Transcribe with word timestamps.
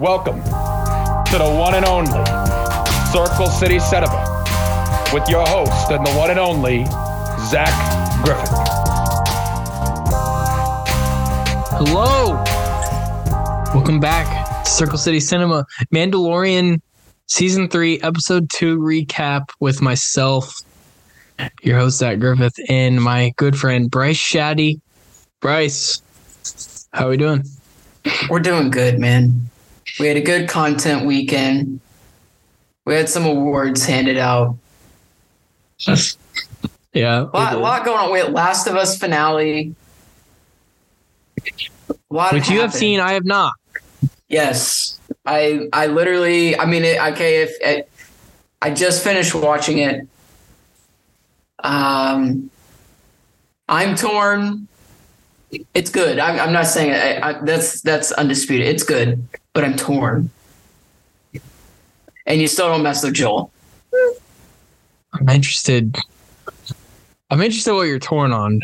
Welcome 0.00 0.42
to 0.42 1.38
the 1.38 1.56
one 1.56 1.76
and 1.76 1.84
only 1.84 2.10
Circle 3.12 3.46
City 3.46 3.78
Cinema 3.78 4.44
with 5.12 5.28
your 5.28 5.46
host 5.46 5.88
and 5.92 6.04
the 6.04 6.10
one 6.14 6.32
and 6.32 6.40
only 6.40 6.84
Zach 7.46 7.70
Griffith. 8.24 8.48
Hello. 11.78 12.42
Welcome 13.72 14.00
back 14.00 14.64
to 14.64 14.68
Circle 14.68 14.98
City 14.98 15.20
Cinema. 15.20 15.64
Mandalorian 15.94 16.80
season 17.28 17.68
three, 17.68 18.00
episode 18.00 18.50
two 18.50 18.80
recap 18.80 19.50
with 19.60 19.80
myself, 19.80 20.60
your 21.62 21.78
host 21.78 21.98
Zach 21.98 22.18
Griffith, 22.18 22.58
and 22.68 23.00
my 23.00 23.32
good 23.36 23.56
friend 23.56 23.88
Bryce 23.88 24.20
Shadday. 24.20 24.80
Bryce, 25.40 26.02
how 26.92 27.06
are 27.06 27.10
we 27.10 27.16
doing? 27.16 27.44
We're 28.28 28.40
doing 28.40 28.72
good, 28.72 28.98
man. 28.98 29.50
We 29.98 30.08
had 30.08 30.16
a 30.16 30.20
good 30.20 30.48
content 30.48 31.06
weekend. 31.06 31.80
We 32.84 32.94
had 32.94 33.08
some 33.08 33.24
awards 33.24 33.84
handed 33.84 34.18
out. 34.18 34.56
Yeah. 36.94 37.22
A 37.22 37.36
lot, 37.36 37.58
lot 37.58 37.84
going 37.84 37.98
on. 37.98 38.12
We 38.12 38.20
had 38.20 38.32
Last 38.32 38.68
of 38.68 38.76
Us 38.76 38.96
finale. 38.96 39.74
Which 42.08 42.48
you 42.48 42.60
have 42.60 42.72
seen, 42.72 43.00
I 43.00 43.14
have 43.14 43.24
not. 43.24 43.52
Yes, 44.28 45.00
I 45.26 45.68
I 45.72 45.88
literally. 45.88 46.56
I 46.56 46.64
mean, 46.66 46.84
it, 46.84 47.00
okay. 47.12 47.42
If 47.42 47.60
it, 47.60 47.90
I 48.62 48.70
just 48.70 49.02
finished 49.02 49.34
watching 49.34 49.78
it, 49.78 50.06
um, 51.58 52.48
I'm 53.68 53.96
torn. 53.96 54.68
It's 55.74 55.90
good. 55.90 56.20
I'm, 56.20 56.38
I'm 56.38 56.52
not 56.52 56.66
saying. 56.66 56.92
I, 56.92 57.30
I, 57.30 57.44
that's 57.44 57.80
that's 57.80 58.12
undisputed. 58.12 58.68
It's 58.68 58.84
good, 58.84 59.26
but 59.54 59.64
I'm 59.64 59.76
torn. 59.76 60.30
And 62.26 62.40
you 62.40 62.46
still 62.48 62.68
don't 62.68 62.82
mess 62.82 63.02
with 63.04 63.14
Joel. 63.14 63.50
I'm 65.12 65.28
interested. 65.28 65.96
I'm 67.30 67.40
interested 67.40 67.72
what 67.74 67.82
you're 67.82 67.98
torn 67.98 68.32
on. 68.32 68.60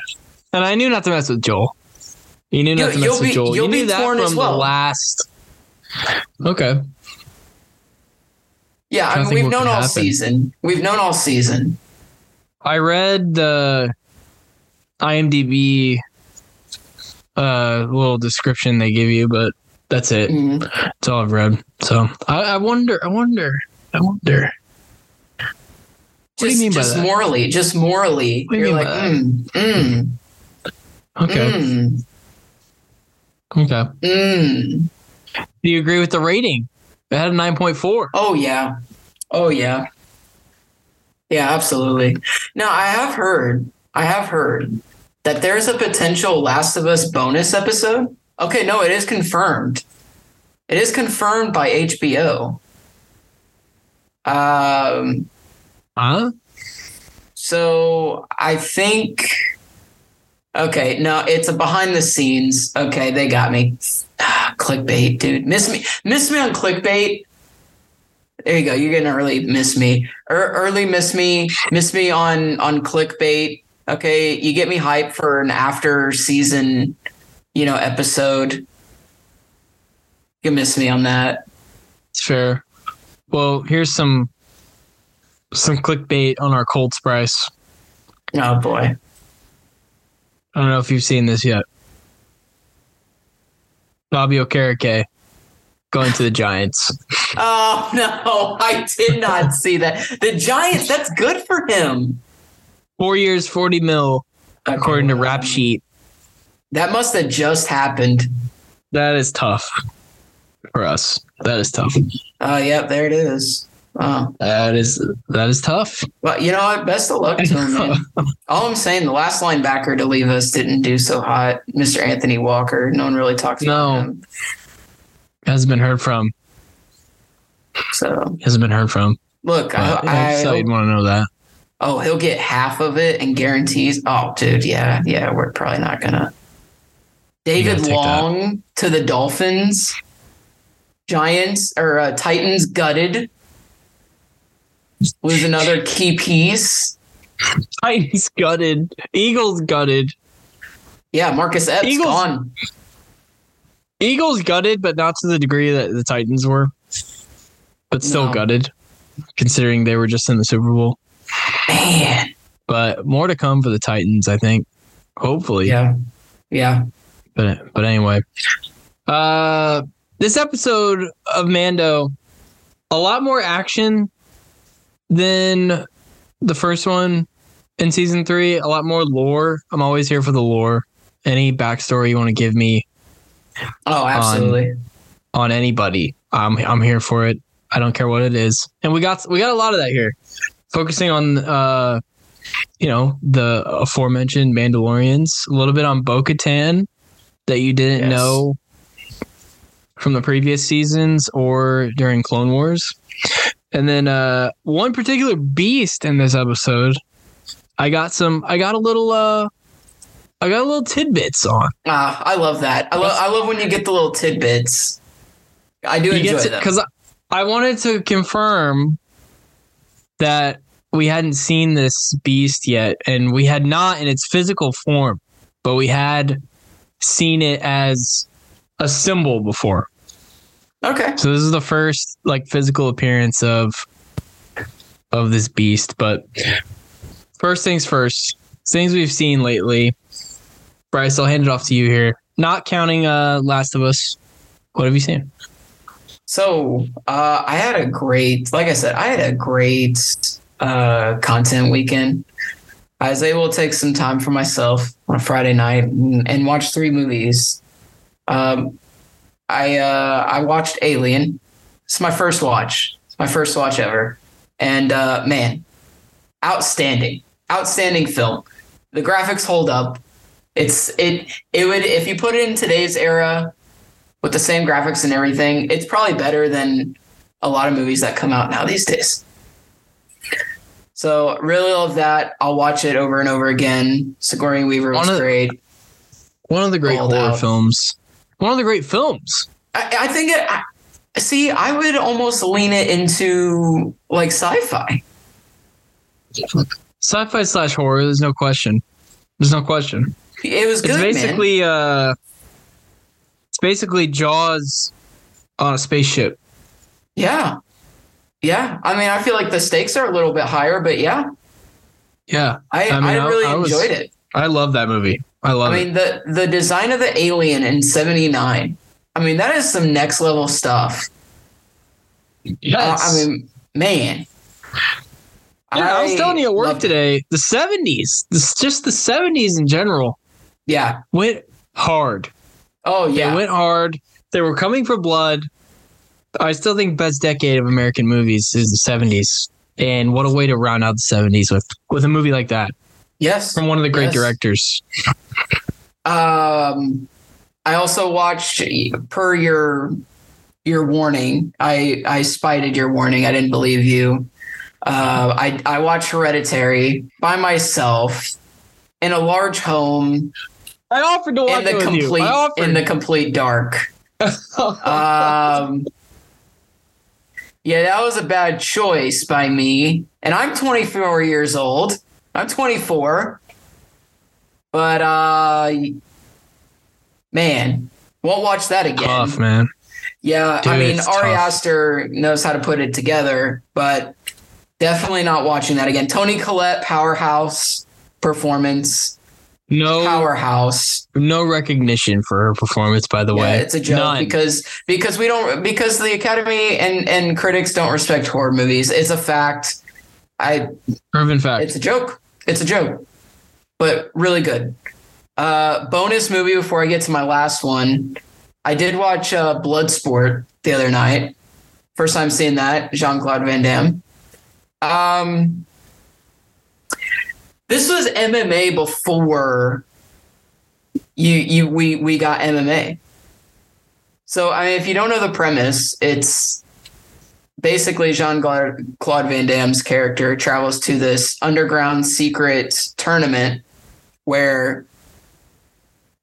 And 0.52 0.64
I 0.64 0.74
knew 0.74 0.88
not 0.91 1.05
to 1.05 1.10
mess 1.10 1.28
with 1.28 1.42
Joel. 1.42 1.74
You 2.50 2.64
knew 2.64 2.74
not 2.74 2.86
You- 2.86 2.92
to 2.92 2.98
mess 2.98 3.05
you'll 3.05 3.14
with 3.20 3.22
be- 3.28 3.34
Joel. 3.34 3.56
you'll 3.56 3.66
you 3.66 3.72
be 3.72 3.84
that 3.84 4.00
torn 4.02 4.19
from 4.19 4.27
as 4.27 4.34
well. 4.34 4.52
the 4.52 4.58
last. 4.58 5.28
Okay. 6.44 6.80
Yeah, 8.91 9.08
I 9.08 9.22
mean, 9.22 9.34
we've 9.34 9.44
known 9.50 9.69
all 9.69 9.75
happen. 9.75 9.88
season. 9.88 10.52
We've 10.62 10.82
known 10.82 10.98
all 10.98 11.12
season. 11.12 11.78
I 12.62 12.78
read 12.78 13.34
the 13.34 13.92
IMDb 15.00 15.98
uh 17.36 17.86
little 17.88 18.19
description 18.19 18.78
they 18.78 18.91
give 18.91 19.08
you, 19.08 19.28
but 19.28 19.52
that's 19.91 20.10
it. 20.12 20.30
Mhm. 20.30 20.60
That's 20.60 21.08
all 21.08 21.20
I've 21.22 21.33
read. 21.33 21.62
So 21.83 22.08
I, 22.27 22.42
I 22.42 22.56
wonder, 22.56 22.98
I 23.05 23.08
wonder, 23.08 23.58
I 23.92 24.00
wonder. 24.00 24.50
What 25.38 25.48
do 26.38 26.44
you 26.47 26.50
Just, 26.52 26.60
mean 26.60 26.70
by 26.72 26.74
just 26.80 26.94
that? 26.97 27.02
morally, 27.02 27.48
just 27.48 27.74
morally, 27.74 28.47
What 28.48 28.58
you 28.58 28.66
you're 28.69 28.74
like, 28.74 28.86
mm, 28.88 29.42
mm, 29.50 30.08
Okay. 31.20 31.50
mm, 31.50 32.05
Okay. 33.56 33.91
mm. 34.00 34.88
Do 35.62 35.70
you 35.70 35.78
agree 35.80 36.00
with 36.00 36.10
the 36.10 36.20
rating? 36.20 36.66
It 37.10 37.16
had 37.16 37.28
a 37.28 37.34
nine 37.34 37.56
point 37.56 37.77
four. 37.77 38.08
Oh 38.14 38.32
yeah. 38.34 38.77
Oh 39.30 39.48
yeah. 39.50 39.86
Yeah, 41.28 41.50
absolutely. 41.50 42.16
Now 42.54 42.70
I 42.70 42.86
have 42.86 43.14
heard, 43.14 43.70
I 43.94 44.04
have 44.04 44.28
heard 44.28 44.80
that 45.25 45.42
there's 45.42 45.69
a 45.69 45.77
potential 45.77 46.41
Last 46.41 46.77
of 46.77 46.86
Us 46.86 47.10
bonus 47.10 47.52
episode. 47.54 48.16
Okay, 48.41 48.64
no, 48.64 48.83
it 48.83 48.91
is 48.91 49.05
confirmed. 49.05 49.84
It 50.69 50.78
is 50.78 50.91
confirmed 50.92 51.52
by 51.52 51.69
HBO. 51.70 52.58
Um, 54.24 55.28
Huh? 55.97 56.30
so 57.34 58.27
I 58.38 58.56
think 58.56 59.28
okay, 60.56 60.98
no, 60.98 61.25
it's 61.26 61.48
a 61.48 61.53
behind 61.53 61.94
the 61.94 62.03
scenes. 62.03 62.72
Okay, 62.76 63.10
they 63.10 63.28
got 63.28 63.50
me. 63.53 63.76
Ah, 64.19 64.54
clickbait, 64.59 65.19
dude. 65.19 65.47
Miss 65.47 65.70
me 65.70 65.84
miss 66.04 66.31
me 66.31 66.38
on 66.38 66.50
clickbait. 66.53 67.25
There 68.44 68.59
you 68.59 68.65
go. 68.65 68.72
You're 68.75 68.98
gonna 68.98 69.15
early 69.15 69.41
miss 69.44 69.76
me. 69.76 70.09
Er, 70.31 70.53
early 70.54 70.86
miss 70.86 71.15
me. 71.15 71.50
Miss 71.70 71.92
me 71.92 72.10
on 72.10 72.59
on 72.60 72.82
clickbait. 72.82 73.62
Okay, 73.88 74.38
you 74.41 74.53
get 74.53 74.69
me 74.69 74.78
hyped 74.78 75.12
for 75.12 75.41
an 75.41 75.50
after 75.50 76.12
season, 76.12 76.97
you 77.55 77.65
know, 77.65 77.77
episode. 77.77 78.66
You 80.43 80.50
miss 80.50 80.78
me 80.78 80.88
on 80.88 81.03
that. 81.03 81.49
It's 82.11 82.25
fair. 82.25 82.65
Well, 83.28 83.62
here's 83.62 83.93
some 83.93 84.28
some 85.53 85.78
clickbait 85.78 86.37
on 86.41 86.53
our 86.53 86.65
Colts 86.65 87.00
price. 87.00 87.50
Oh 88.34 88.59
boy. 88.60 88.97
I 90.55 90.60
don't 90.60 90.69
know 90.69 90.78
if 90.78 90.91
you've 90.91 91.03
seen 91.05 91.27
this 91.27 91.44
yet. 91.44 91.65
Bobby 94.10 94.37
Okereke 94.37 95.05
going 95.93 96.12
to 96.12 96.22
the 96.22 96.31
Giants. 96.31 96.97
Oh 97.37 97.89
no, 97.94 98.56
I 98.59 98.89
did 98.99 99.21
not 99.21 99.53
see 99.53 99.77
that. 99.77 100.05
The 100.21 100.34
Giants, 100.37 100.89
that's 100.89 101.09
good 101.10 101.47
for 101.47 101.65
him. 101.69 102.21
Four 102.99 103.16
years, 103.16 103.47
40 103.47 103.78
mil, 103.78 104.27
according 104.66 105.06
to 105.09 105.15
Rap 105.15 105.44
Sheet. 105.44 105.81
That 106.72 106.92
must 106.92 107.14
have 107.14 107.28
just 107.28 107.66
happened. 107.66 108.22
That 108.92 109.16
is 109.16 109.32
tough 109.32 109.69
for 110.72 110.84
us. 110.84 111.20
That 111.41 111.58
is 111.58 111.70
tough. 111.70 111.94
Oh, 112.41 112.56
yep, 112.58 112.88
there 112.88 113.06
it 113.06 113.12
is. 113.12 113.66
Oh. 113.98 114.34
That 114.38 114.76
is 114.76 115.04
that 115.28 115.48
is 115.48 115.60
tough. 115.60 116.04
Well, 116.22 116.41
you 116.41 116.53
know 116.53 116.59
what? 116.59 116.86
Best 116.86 117.10
of 117.10 117.19
luck 117.19 117.38
to 117.38 117.44
him, 117.47 117.75
man. 117.75 117.97
All 118.48 118.66
I'm 118.69 118.76
saying, 118.76 119.04
the 119.04 119.12
last 119.12 119.42
linebacker 119.42 119.97
to 119.98 120.04
leave 120.04 120.28
us 120.28 120.50
didn't 120.53 120.82
do 120.82 120.97
so 120.97 121.20
hot. 121.20 121.62
Mr. 121.75 122.00
Anthony 122.00 122.38
Walker. 122.38 122.91
No 122.92 123.04
one 123.04 123.14
really 123.14 123.34
talks 123.34 123.62
No. 123.62 123.72
about 123.72 123.98
him. 124.04 124.22
Hasn't 125.47 125.69
been 125.70 125.80
heard 125.80 126.00
from. 126.00 126.30
So 127.92 128.38
Hasn't 128.42 128.60
been 128.60 128.70
heard 128.70 128.91
from. 128.91 129.19
look, 129.42 129.76
I, 129.78 129.94
But, 129.97 130.04
yeah, 130.04 130.26
I 130.38 130.42
so 130.42 130.53
you'd 130.54 130.69
want 130.69 130.84
to 130.86 130.91
know 130.92 131.03
that. 131.04 131.26
oh, 131.80 131.98
he'll 131.98 132.19
get 132.19 132.38
half 132.38 132.80
of 132.80 132.97
it 132.98 133.20
and 133.20 133.34
guarantees. 133.34 134.03
Oh, 134.06 134.34
dude, 134.36 134.64
yeah, 134.64 135.03
yeah, 135.04 135.32
we're 135.32 135.53
probably 135.53 135.78
not 135.80 136.00
gonna. 136.00 136.32
David 137.45 137.78
take 137.78 137.87
that. 137.89 137.95
Long 137.95 138.62
to 138.77 138.91
the 138.91 139.03
Dolphins. 139.03 139.95
Giants 141.09 141.73
or 141.77 141.99
uh, 141.99 142.12
Titans 142.17 142.67
gutted. 142.67 143.31
Was 145.23 145.43
another 145.43 145.83
key 145.84 146.17
piece. 146.17 146.99
Titans 147.83 148.28
gutted. 148.39 148.95
Eagles 149.12 149.61
gutted. 149.62 150.11
Yeah, 151.12 151.33
Marcus 151.33 151.69
Epps 151.69 151.87
Eagles- 151.87 152.06
gone. 152.06 152.53
Eagles 153.99 154.43
gutted, 154.43 154.81
but 154.81 154.97
not 154.97 155.15
to 155.21 155.27
the 155.27 155.39
degree 155.39 155.72
that 155.72 155.93
the 155.93 156.05
Titans 156.05 156.47
were. 156.47 156.69
But 157.91 158.03
still 158.05 158.27
No. 158.27 158.33
gutted, 158.33 158.71
considering 159.37 159.84
they 159.84 159.97
were 159.97 160.07
just 160.07 160.28
in 160.31 160.39
the 160.39 160.45
Super 160.45 160.71
Bowl. 160.71 160.99
Man. 161.69 162.34
But 162.67 163.05
more 163.05 163.27
to 163.27 163.34
come 163.34 163.62
for 163.62 163.69
the 163.69 163.78
Titans, 163.81 164.28
I 164.28 164.37
think. 164.37 164.67
Hopefully. 165.19 165.67
Yeah. 165.67 165.97
Yeah. 166.51 166.84
But 167.41 167.73
but 167.73 167.84
anyway. 167.87 168.21
Uh 169.06 169.83
this 170.19 170.37
episode 170.37 171.09
of 171.34 171.49
Mando, 171.49 172.11
a 172.91 172.99
lot 172.99 173.23
more 173.23 173.41
action 173.41 174.11
than 175.09 175.87
the 176.43 176.55
first 176.55 176.87
one 176.87 177.27
in 177.78 177.91
season 177.91 178.27
three. 178.27 178.59
A 178.59 178.67
lot 178.67 178.84
more 178.84 179.05
lore. 179.05 179.61
I'm 179.73 179.81
always 179.81 180.06
here 180.09 180.21
for 180.21 180.33
the 180.33 180.43
lore. 180.43 180.84
Any 181.25 181.51
backstory 181.53 182.11
you 182.11 182.19
want 182.19 182.28
to 182.28 182.34
give 182.34 182.55
me 182.55 182.87
Oh, 183.87 184.07
absolutely. 184.07 184.75
on 185.33 185.51
anybody, 185.51 186.15
I'm 186.33 186.59
I'm 186.59 186.83
here 186.83 187.01
for 187.01 187.27
it. 187.27 187.39
I 187.72 187.78
don't 187.78 187.95
care 187.95 188.09
what 188.09 188.21
it 188.22 188.34
is. 188.34 188.69
And 188.83 188.93
we 188.93 189.01
got 189.01 189.25
we 189.31 189.39
got 189.39 189.51
a 189.51 189.54
lot 189.57 189.72
of 189.72 189.81
that 189.81 189.91
here. 189.91 190.13
Focusing 190.75 191.09
on 191.10 191.39
uh 191.39 192.01
you 192.78 192.89
know, 192.89 193.19
the 193.22 193.63
aforementioned 193.66 194.54
Mandalorians, 194.54 195.28
a 195.48 195.54
little 195.54 195.72
bit 195.75 195.84
on 195.86 196.03
Bo 196.03 196.22
Katan 196.22 196.86
that 197.50 197.58
you 197.60 197.72
didn't 197.72 198.08
Yes. 198.08 198.10
know 198.10 198.54
from 199.98 200.14
the 200.14 200.22
previous 200.22 200.66
seasons 200.66 201.28
or 201.34 201.91
during 201.97 202.22
Clone 202.22 202.50
Wars. 202.52 202.94
And 203.72 203.88
then 203.88 204.08
uh 204.08 204.50
one 204.62 204.92
particular 204.92 205.36
beast 205.36 206.04
in 206.04 206.16
this 206.18 206.34
episode, 206.34 206.97
I 207.78 207.91
got 207.91 208.12
some 208.12 208.42
I 208.47 208.56
got 208.58 208.74
a 208.74 208.78
little 208.78 209.10
uh 209.12 209.48
I 210.41 210.48
got 210.48 210.62
a 210.62 210.64
little 210.64 210.82
tidbits 210.84 211.44
on. 211.44 211.68
Ah, 211.86 212.22
I 212.24 212.36
love 212.36 212.62
that. 212.62 212.88
I 212.92 212.97
love 212.97 213.12
I 213.14 213.28
love 213.28 213.47
when 213.47 213.60
you 213.60 213.68
get 213.68 213.84
the 213.84 213.92
little 213.92 214.12
tidbits. 214.12 215.00
I 215.86 215.98
do 215.98 216.12
enjoy 216.12 216.38
them. 216.38 216.58
because 216.60 216.78
I, 216.78 216.84
I 217.30 217.44
wanted 217.44 217.78
to 217.78 218.02
confirm 218.02 218.98
that 220.18 220.60
we 220.92 221.06
hadn't 221.06 221.34
seen 221.34 221.74
this 221.74 222.14
beast 222.24 222.66
yet, 222.66 222.97
and 223.06 223.32
we 223.32 223.44
had 223.47 223.64
not 223.64 224.00
in 224.00 224.08
its 224.08 224.26
physical 224.26 224.72
form, 224.84 225.20
but 225.62 225.74
we 225.76 225.86
had 225.86 226.42
seen 227.00 227.42
it 227.42 227.60
as 227.62 228.28
a 228.78 228.88
symbol 228.88 229.41
before. 229.41 229.88
Okay. 230.84 231.14
So 231.16 231.32
this 231.32 231.42
is 231.42 231.50
the 231.50 231.60
first 231.60 232.18
like 232.24 232.47
physical 232.47 232.88
appearance 232.88 233.42
of 233.42 233.74
of 235.12 235.30
this 235.30 235.48
beast. 235.48 235.97
But 235.98 236.26
first 237.38 237.64
things 237.64 237.84
first, 237.84 238.36
things 238.68 238.94
we've 238.94 239.12
seen 239.12 239.42
lately. 239.42 239.94
Bryce, 240.91 241.18
I'll 241.18 241.26
hand 241.26 241.44
it 241.44 241.48
off 241.48 241.66
to 241.66 241.74
you 241.74 241.88
here. 241.88 242.20
Not 242.36 242.64
counting 242.64 243.06
uh 243.06 243.41
Last 243.42 243.74
of 243.74 243.82
Us. 243.82 244.16
What 244.72 244.84
have 244.84 244.94
you 244.94 245.00
seen? 245.00 245.30
So 246.26 246.86
uh, 247.08 247.42
I 247.44 247.56
had 247.56 247.74
a 247.74 247.86
great, 247.86 248.52
like 248.52 248.68
I 248.68 248.72
said, 248.72 248.94
I 248.94 249.08
had 249.08 249.18
a 249.18 249.34
great 249.34 250.38
uh, 250.60 251.16
content 251.16 251.72
weekend. 251.72 252.24
I 253.00 253.10
was 253.10 253.22
able 253.22 253.48
to 253.48 253.56
take 253.56 253.72
some 253.72 253.94
time 253.94 254.20
for 254.20 254.30
myself 254.30 254.92
on 255.08 255.16
a 255.16 255.18
Friday 255.18 255.54
night 255.54 255.84
and, 255.84 256.28
and 256.28 256.47
watch 256.47 256.75
three 256.75 256.90
movies. 256.90 257.62
Um, 258.28 258.78
I 259.49 259.78
uh, 259.78 260.26
I 260.28 260.42
watched 260.42 260.78
Alien. 260.82 261.40
It's 261.87 262.00
my 262.00 262.11
first 262.11 262.42
watch. 262.42 262.97
It's 263.06 263.18
my 263.18 263.26
first 263.26 263.56
watch 263.56 263.78
ever, 263.80 264.18
and 264.58 264.92
uh, 264.92 265.25
man, 265.26 265.64
outstanding, 266.44 267.23
outstanding 267.50 268.06
film. 268.06 268.44
The 268.92 269.02
graphics 269.02 269.44
hold 269.44 269.70
up. 269.70 269.99
It's 270.54 270.90
it 270.99 271.32
it 271.52 271.64
would 271.66 271.85
if 271.85 272.06
you 272.06 272.16
put 272.16 272.35
it 272.35 272.49
in 272.49 272.54
today's 272.54 272.97
era 272.97 273.54
with 274.23 274.32
the 274.32 274.38
same 274.38 274.68
graphics 274.68 275.04
and 275.04 275.12
everything, 275.12 275.70
it's 275.70 275.87
probably 275.87 276.14
better 276.14 276.49
than 276.49 276.97
a 277.40 277.49
lot 277.49 277.68
of 277.68 277.75
movies 277.75 278.02
that 278.02 278.16
come 278.16 278.32
out 278.32 278.50
now 278.50 278.66
these 278.66 278.85
days. 278.85 279.25
So 281.00 281.38
really 281.38 281.73
love 281.73 281.94
that. 281.94 282.35
I'll 282.42 282.56
watch 282.56 282.85
it 282.85 282.94
over 282.94 283.20
and 283.20 283.28
over 283.30 283.47
again. 283.47 284.14
Sigourney 284.18 284.64
Weaver 284.64 284.90
was 284.90 285.06
One 285.06 285.08
of- 285.08 285.18
great. 285.18 285.50
One 286.49 286.62
of 286.62 286.73
the 286.73 286.78
great 286.78 286.99
Called 286.99 287.14
horror 287.14 287.30
out. 287.30 287.40
films. 287.40 287.97
One 288.37 288.50
of 288.50 288.58
the 288.58 288.64
great 288.64 288.85
films. 288.85 289.49
I, 289.75 289.97
I 290.00 290.08
think 290.08 290.30
it. 290.30 290.47
I, 290.47 290.62
see, 291.18 291.50
I 291.50 291.73
would 291.73 291.97
almost 291.97 292.42
lean 292.42 292.75
it 292.75 292.90
into 292.90 293.97
like 294.11 294.30
sci-fi. 294.30 295.02
Sci-fi 297.00 297.42
slash 297.44 297.75
horror. 297.75 298.02
There's 298.04 298.20
no 298.20 298.35
question. 298.35 298.82
There's 299.38 299.52
no 299.52 299.62
question. 299.62 300.14
It 300.44 300.68
was 300.68 300.82
good, 300.82 300.90
it's 300.90 300.99
man. 301.00 301.12
basically 301.14 301.62
uh, 301.62 302.14
it's 303.49 303.58
basically 303.62 304.06
Jaws 304.06 304.92
on 305.58 305.73
a 305.73 305.78
spaceship. 305.78 306.38
Yeah, 307.16 307.56
yeah. 308.42 308.78
I 308.83 308.95
mean, 308.99 309.09
I 309.09 309.23
feel 309.23 309.35
like 309.35 309.50
the 309.50 309.61
stakes 309.61 309.97
are 309.97 310.09
a 310.09 310.12
little 310.12 310.33
bit 310.33 310.45
higher, 310.45 310.81
but 310.81 310.99
yeah, 310.99 311.31
Yeah, 312.26 312.59
I, 312.73 312.88
I 312.88 312.97
I, 312.97 313.00
mean, 313.00 313.04
I- 313.21 313.26
really 313.26 313.45
I 313.47 313.54
was- 313.54 313.71
enjoyed 313.73 313.90
it. 313.90 314.12
I 314.35 314.47
love 314.47 314.73
that 314.75 314.87
movie. 314.88 315.21
I 315.42 315.52
love 315.52 315.73
I 315.73 315.78
it. 315.78 315.85
mean, 315.87 315.95
the 315.95 316.23
the 316.26 316.47
design 316.47 316.92
of 316.92 317.00
the 317.00 317.16
alien 317.19 317.62
in 317.64 317.83
'79. 317.83 318.76
I 319.16 319.21
mean, 319.25 319.37
that 319.38 319.54
is 319.57 319.71
some 319.71 319.92
next 319.92 320.21
level 320.21 320.47
stuff. 320.47 321.09
Uh, 322.47 322.52
I 323.00 323.12
mean, 323.14 323.49
man. 323.75 324.26
Yeah, 325.75 325.97
I 325.99 326.02
was 326.02 326.14
telling 326.16 326.38
you 326.38 326.47
at 326.47 326.54
work 326.54 326.66
loved 326.66 326.85
it. 326.85 326.88
today, 326.88 327.23
the 327.31 327.37
70s, 327.37 328.26
this 328.31 328.54
just 328.54 328.85
the 328.85 328.90
70s 328.90 329.59
in 329.59 329.66
general 329.69 330.19
Yeah. 330.66 331.02
went 331.12 331.45
hard. 331.76 332.28
Oh 332.85 333.07
They 333.11 333.19
yeah. 333.21 333.35
went 333.35 333.50
hard. 333.50 333.99
They 334.33 334.40
were 334.40 334.57
coming 334.57 334.85
for 334.85 334.97
blood. 334.99 335.45
I 336.38 336.52
still 336.52 336.76
think 336.76 336.97
best 336.97 337.21
decade 337.23 337.59
of 337.59 337.66
American 337.66 338.06
movies 338.06 338.54
is 338.54 338.71
the 338.71 338.90
70s. 338.90 339.49
And 339.78 340.12
what 340.12 340.26
a 340.26 340.30
way 340.30 340.47
to 340.47 340.56
round 340.56 340.85
out 340.85 340.97
the 340.97 341.14
70s 341.14 341.50
with 341.50 341.66
with 341.88 342.04
a 342.04 342.09
movie 342.09 342.32
like 342.32 342.49
that 342.49 342.71
yes. 343.18 343.54
from 343.54 343.66
one 343.66 343.78
of 343.78 343.82
the 343.82 343.88
great 343.88 344.04
Yes. 344.06 344.14
directors. 344.14 344.82
Um, 346.04 347.09
I 347.66 347.75
also 347.75 348.11
watched 348.11 348.62
per 349.09 349.35
your 349.35 349.92
your 350.64 350.87
warning. 350.87 351.52
I 351.61 352.02
I 352.06 352.23
spited 352.23 352.76
your 352.76 352.92
warning. 352.92 353.26
I 353.26 353.33
didn't 353.33 353.50
believe 353.50 353.85
you. 353.85 354.28
Uh, 354.87 355.35
I 355.37 355.61
I 355.66 355.78
watched 355.78 356.11
Hereditary 356.11 357.04
by 357.21 357.37
myself 357.37 358.30
in 359.02 359.12
a 359.12 359.18
large 359.18 359.59
home 359.61 360.33
I 360.90 361.00
offered 361.00 361.37
to 361.37 361.44
watch 361.44 361.59
in 361.59 361.64
the 361.64 361.71
it 361.71 361.76
with 361.76 361.94
you. 361.94 362.00
complete 362.02 362.23
I 362.23 362.28
offered. 362.33 362.62
in 362.64 362.75
the 362.75 362.83
complete 362.83 363.35
dark. 363.35 363.92
Um, 364.59 365.87
yeah, 367.64 367.83
that 367.83 368.00
was 368.02 368.16
a 368.16 368.25
bad 368.25 368.61
choice 368.61 369.25
by 369.25 369.49
me. 369.49 370.07
And 370.23 370.35
I'm 370.35 370.54
24 370.54 371.23
years 371.23 371.57
old. 371.57 371.99
I'm 372.35 372.47
24. 372.47 373.40
But 374.73 375.02
uh 375.02 375.73
man, 377.33 377.90
won't 378.23 378.42
watch 378.42 378.68
that 378.68 378.87
again. 378.87 379.09
Tough, 379.09 379.38
man. 379.38 379.68
Yeah, 380.23 380.61
I 380.64 380.78
mean 380.78 381.00
Ari 381.00 381.00
tough. 381.00 381.25
Aster 381.25 382.09
knows 382.11 382.45
how 382.45 382.52
to 382.52 382.61
put 382.61 382.78
it 382.80 382.95
together, 382.95 383.62
but 383.75 384.14
definitely 384.78 385.23
not 385.23 385.45
watching 385.45 385.76
that 385.76 385.88
again. 385.88 386.07
Toni 386.07 386.38
Collette 386.38 386.85
powerhouse 386.85 387.87
performance. 388.21 389.18
No 389.71 390.05
Powerhouse. 390.05 391.07
no 391.14 391.45
recognition 391.45 392.23
for 392.23 392.38
her 392.47 392.55
performance, 392.55 393.07
by 393.07 393.23
the 393.25 393.35
Yeah, 393.37 393.43
way. 393.43 393.59
it's 393.61 393.75
a 393.75 393.81
joke 393.81 393.99
None. 393.99 394.25
because 394.25 394.67
because 394.88 395.17
we 395.17 395.28
don't 395.28 395.62
because 395.62 395.99
the 395.99 396.12
Academy 396.12 396.76
and 396.78 397.09
and 397.09 397.37
critics 397.37 397.73
don't 397.73 397.93
respect 397.93 398.26
horror 398.26 398.52
movies. 398.52 398.90
It's 398.90 399.11
a 399.11 399.17
fact. 399.17 399.76
I 400.40 400.69
Proven 401.12 401.38
fact. 401.38 401.62
it's 401.64 401.76
a 401.76 401.81
joke. 401.81 402.21
It's 402.47 402.61
a 402.61 402.64
joke, 402.64 403.07
but 403.78 404.11
really 404.14 404.43
good. 404.43 404.75
Uh, 405.37 405.87
bonus 405.88 406.31
movie 406.31 406.55
before 406.57 406.83
I 406.83 406.87
get 406.87 407.02
to 407.02 407.11
my 407.11 407.23
last 407.23 407.62
one. 407.62 408.17
I 408.64 408.75
did 408.75 408.97
watch 408.97 409.33
uh, 409.33 409.61
Bloodsport 409.62 410.45
the 410.64 410.73
other 410.73 410.90
night. 410.90 411.37
First 411.97 412.14
time 412.14 412.28
seeing 412.31 412.57
that 412.57 412.93
Jean 412.93 413.21
Claude 413.21 413.45
Van 413.45 413.62
Damme. 413.62 414.02
Um, 414.83 415.64
this 417.71 417.88
was 417.88 418.09
MMA 418.09 418.75
before 418.75 419.85
you 421.14 421.35
you 421.35 421.69
we 421.69 421.95
we 421.95 422.19
got 422.19 422.40
MMA. 422.40 422.99
So 424.26 424.50
I 424.50 424.64
mean, 424.64 424.81
if 424.81 424.88
you 424.88 424.93
don't 424.95 425.09
know 425.09 425.21
the 425.21 425.33
premise, 425.33 425.97
it's 426.02 426.64
basically 427.61 428.12
Jean 428.12 428.43
Claude 428.43 429.28
Van 429.28 429.47
Damme's 429.47 429.83
character 429.83 430.35
travels 430.35 430.81
to 430.81 430.99
this 430.99 431.38
underground 431.43 432.07
secret 432.07 432.75
tournament 432.97 433.62
where 434.25 434.85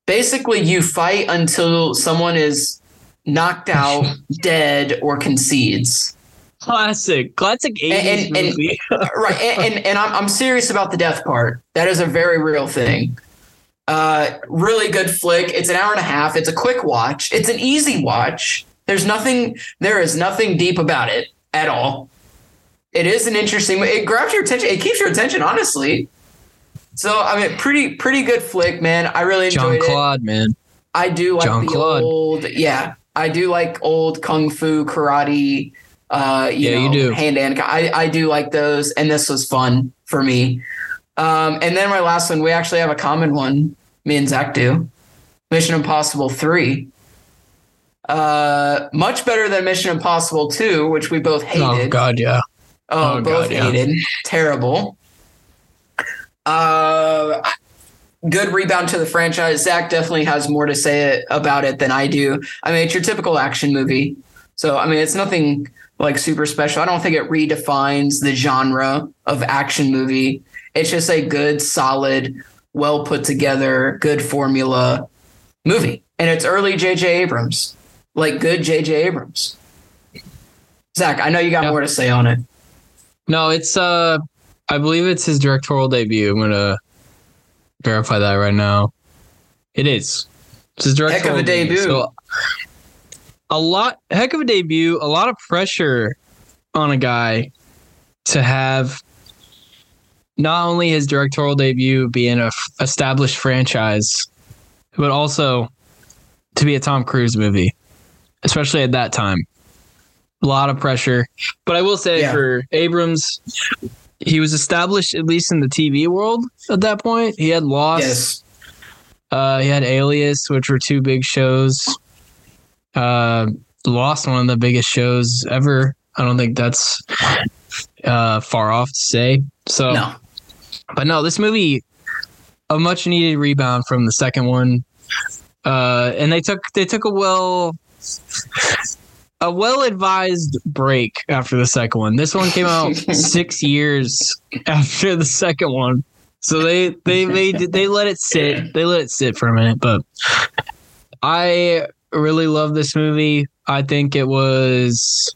basically 0.06 0.60
you 0.60 0.82
fight 0.82 1.28
until 1.30 1.94
someone 1.94 2.36
is 2.36 2.82
knocked 3.26 3.70
out, 3.70 4.06
dead, 4.42 5.00
or 5.02 5.16
concedes. 5.16 6.17
Classic. 6.68 7.36
Classic 7.36 7.74
80s 7.76 7.92
and- 7.92 8.38
and- 8.38 8.48
movie. 8.50 8.80
right 8.92 9.42
and, 9.42 9.74
and, 9.74 9.86
and 9.86 9.98
I'm, 9.98 10.14
I'm 10.14 10.30
serious 10.30 10.70
about 10.70 10.92
the 10.92 10.98
death 10.98 11.24
part 11.24 11.62
that 11.74 11.88
is 11.88 12.00
a 12.00 12.06
very 12.06 12.42
real 12.42 12.68
thing 12.68 13.18
uh 13.88 14.38
really 14.50 14.92
good 14.92 15.10
flick 15.10 15.50
it's 15.54 15.70
an 15.70 15.76
hour 15.78 15.92
and 15.92 16.00
a 16.00 16.04
half 16.04 16.36
it's 16.36 16.50
a 16.50 16.54
quick 16.54 16.84
watch 16.84 17.32
it's 17.32 17.48
an 17.48 17.58
easy 17.60 18.04
watch 18.04 18.66
there's 18.86 19.06
nothing 19.06 19.56
there 19.80 20.00
is 20.02 20.16
nothing 20.18 20.58
deep 20.58 20.78
about 20.78 21.08
it 21.10 21.30
at 21.54 21.70
all 21.70 22.10
it 22.92 23.06
is 23.08 23.28
an 23.28 23.36
interesting 23.36 23.78
it 23.82 24.06
grabs 24.06 24.34
your 24.34 24.44
attention 24.44 24.68
it 24.70 24.82
keeps 24.82 25.00
your 25.00 25.10
attention 25.10 25.42
honestly 25.42 26.10
so 26.96 27.22
i 27.22 27.40
mean 27.48 27.58
pretty 27.58 27.96
pretty 27.96 28.24
good 28.24 28.42
flick 28.44 28.82
man 28.82 29.08
i 29.16 29.22
really 29.22 29.46
enjoyed 29.48 29.76
it 29.76 29.82
John 29.82 29.90
Claude, 29.90 30.22
man. 30.24 30.56
I 30.94 31.10
do 31.10 31.36
like 31.38 31.46
the 31.46 31.52
Jean-Claude. 31.60 32.02
old, 32.04 32.50
yeah. 32.50 32.96
I 33.16 33.30
do 33.30 33.50
like 33.52 33.78
old 33.84 34.24
kung 34.24 34.50
fu 34.50 34.84
karate. 34.84 35.72
Uh, 36.10 36.50
you 36.54 36.70
Yeah, 36.70 36.78
you 36.80 36.92
do. 36.92 37.12
hand 37.12 37.36
to 37.36 37.42
hand. 37.42 37.60
I 37.60 37.92
I 37.94 38.08
do 38.08 38.28
like 38.28 38.52
those, 38.52 38.92
and 38.92 39.10
this 39.12 39.28
was 39.30 39.46
fun 39.46 39.92
for 40.06 40.24
me. 40.24 40.62
Um, 41.18 41.60
and 41.62 41.76
then 41.76 41.90
my 41.90 42.00
last 42.00 42.30
one, 42.30 42.42
we 42.42 42.52
actually 42.52 42.80
have 42.80 42.90
a 42.92 42.96
common 42.96 43.34
one. 43.34 43.76
Me 44.06 44.16
and 44.18 44.30
Zach 44.30 44.54
do. 44.54 44.88
Mission 45.52 45.76
Impossible 45.76 46.30
Three. 46.30 46.88
Uh, 48.08 48.88
much 48.94 49.26
better 49.26 49.50
than 49.50 49.66
Mission 49.66 49.92
Impossible 49.92 50.48
Two, 50.50 50.88
which 50.90 51.12
we 51.12 51.20
both 51.20 51.44
hated. 51.44 51.64
Oh 51.64 51.88
god, 51.90 52.20
yeah. 52.20 52.40
Oh, 52.90 53.18
Oh, 53.18 53.22
both 53.22 53.50
God, 53.50 53.52
yeah. 53.52 53.64
hated. 53.72 53.98
Terrible. 54.24 54.98
Uh, 56.46 57.42
good 58.30 58.54
rebound 58.54 58.88
to 58.90 58.98
the 58.98 59.06
franchise. 59.06 59.64
Zach 59.64 59.90
definitely 59.90 60.24
has 60.24 60.48
more 60.48 60.66
to 60.66 60.76
say 60.76 61.24
about 61.30 61.66
it 61.66 61.80
than 61.80 61.92
I 61.92 62.08
do. 62.08 62.42
I 62.64 62.72
mean, 62.72 62.86
it's 62.86 62.94
your 62.94 63.04
typical 63.04 63.38
action 63.38 63.74
movie. 63.74 64.16
So, 64.56 64.78
I 64.78 64.86
mean, 64.88 65.00
it's 65.00 65.16
nothing 65.16 65.68
like 66.00 66.18
super 66.18 66.46
special. 66.46 66.82
I 66.82 66.86
don't 66.86 67.02
think 67.02 67.16
it 67.16 67.30
redefines 67.30 68.22
the 68.22 68.36
genre 68.36 69.10
of 69.26 69.44
action 69.44 69.92
movie. 69.92 70.44
It's 70.76 70.90
just 70.92 71.10
a 71.10 71.26
good, 71.26 71.62
solid, 71.62 72.36
well 72.74 73.04
put 73.06 73.24
together, 73.24 73.98
good 74.02 74.22
formula 74.22 75.08
movie. 75.66 76.04
And 76.20 76.30
it's 76.30 76.46
early 76.46 76.74
JJ 76.74 77.04
Abrams, 77.04 77.76
like 78.16 78.40
good 78.40 78.62
JJ 78.62 78.90
Abrams. 79.06 79.58
Zach, 80.98 81.20
I 81.20 81.30
know 81.30 81.40
you 81.40 81.52
got 81.52 81.64
Yeah. 81.64 81.72
more 81.72 81.82
to 81.82 81.88
say 81.88 82.10
on 82.10 82.28
it. 82.28 82.40
No, 83.28 83.50
it's 83.50 83.76
uh 83.78 84.18
I 84.70 84.78
believe 84.78 85.06
it's 85.08 85.26
his 85.26 85.40
directorial 85.40 85.88
debut. 85.88 86.32
I'm 86.32 86.40
gonna 86.40 86.78
verify 87.84 88.20
that 88.20 88.34
right 88.34 88.54
now. 88.54 88.94
It 89.74 89.88
is. 89.88 90.28
It's 90.76 90.86
his 90.86 90.94
Heck 90.98 91.10
directorial 91.10 91.36
of 91.40 91.44
a 91.44 91.46
debut. 91.46 91.78
So, 91.78 92.14
a 93.50 93.60
lot, 93.60 94.00
heck 94.12 94.34
of 94.34 94.42
a 94.42 94.46
debut, 94.46 94.98
a 95.02 95.08
lot 95.08 95.30
of 95.30 95.36
pressure 95.48 96.16
on 96.74 96.92
a 96.92 96.98
guy 96.98 97.52
to 98.26 98.44
have 98.44 99.02
not 100.38 100.68
only 100.68 100.90
his 100.90 101.08
directorial 101.08 101.56
debut 101.56 102.10
be 102.10 102.28
in 102.28 102.40
a 102.40 102.48
f- 102.48 102.68
established 102.82 103.38
franchise, 103.38 104.28
but 104.98 105.10
also 105.12 105.68
to 106.56 106.66
be 106.66 106.76
a 106.76 106.80
Tom 106.80 107.04
Cruise 107.04 107.36
movie, 107.38 107.74
especially 108.44 108.84
at 108.84 108.92
that 108.92 109.14
time. 109.14 109.38
A 110.44 110.46
lot 110.46 110.70
of 110.70 110.80
pressure. 110.80 111.26
But 111.66 111.76
I 111.78 111.82
will 111.82 111.98
say 111.98 112.22
Yeah. 112.22 112.32
for 112.32 112.64
Abrams, 112.72 113.42
he 114.20 114.40
was 114.40 114.54
established 114.54 115.16
at 115.16 115.26
least 115.26 115.52
in 115.52 115.62
the 115.62 115.68
TV 115.68 116.08
world 116.08 116.44
at 116.70 116.82
that 116.82 117.02
point. 117.02 117.36
He 117.40 117.50
had 117.50 117.64
Lost. 117.64 118.04
Yes. 118.04 118.44
Uh, 119.32 119.60
he 119.60 119.68
had 119.68 119.84
Alias, 119.84 120.48
which 120.50 120.70
were 120.70 120.80
two 120.80 121.02
big 121.02 121.24
shows. 121.24 121.84
Uh, 122.98 123.48
Lost, 123.86 124.28
one 124.28 124.42
of 124.42 124.48
the 124.48 124.58
biggest 124.58 124.90
shows 124.90 125.46
ever. 125.50 125.94
I 126.18 126.24
don't 126.26 126.38
think 126.38 126.58
that's 126.58 127.00
uh, 128.04 128.40
far 128.42 128.72
off 128.72 128.90
to 128.90 128.96
say. 128.96 129.42
So, 129.68 129.92
No. 129.94 130.16
but 130.96 131.08
no, 131.08 131.22
this 131.22 131.40
movie, 131.40 131.84
a 132.70 132.80
much 132.80 133.08
needed 133.08 133.38
rebound 133.38 133.86
from 133.88 134.06
the 134.06 134.12
second 134.12 134.46
one. 134.46 134.84
Uh, 135.64 136.12
and 136.18 136.32
they 136.32 136.42
took 136.42 136.60
they 136.74 136.86
took 136.86 137.06
a 137.06 137.10
well 137.10 137.76
a 139.42 139.52
well 139.52 139.84
advised 139.84 140.58
break 140.66 141.14
after 141.30 141.56
the 141.58 141.66
second 141.68 142.00
one. 142.00 142.16
This 142.16 142.34
one 142.34 142.50
came 142.50 142.66
out 142.66 142.96
six 143.14 143.62
years 143.62 144.36
after 144.66 145.16
the 145.16 145.26
second 145.26 145.72
one. 145.72 146.04
So 146.40 146.62
they 146.64 146.90
they 147.06 147.26
they 147.26 147.52
they 147.52 147.88
let 147.88 148.08
it 148.08 148.20
sit. 148.20 148.74
They 148.74 148.86
let 148.86 149.02
it 149.02 149.12
sit 149.12 149.38
for 149.38 149.48
a 149.50 149.54
minute, 149.54 149.80
but 149.80 150.02
I 151.22 151.88
really 152.12 152.48
love 152.48 152.74
this 152.74 152.96
movie. 152.96 153.48
I 153.68 153.82
think 153.82 154.16
it 154.16 154.28
was 154.28 155.34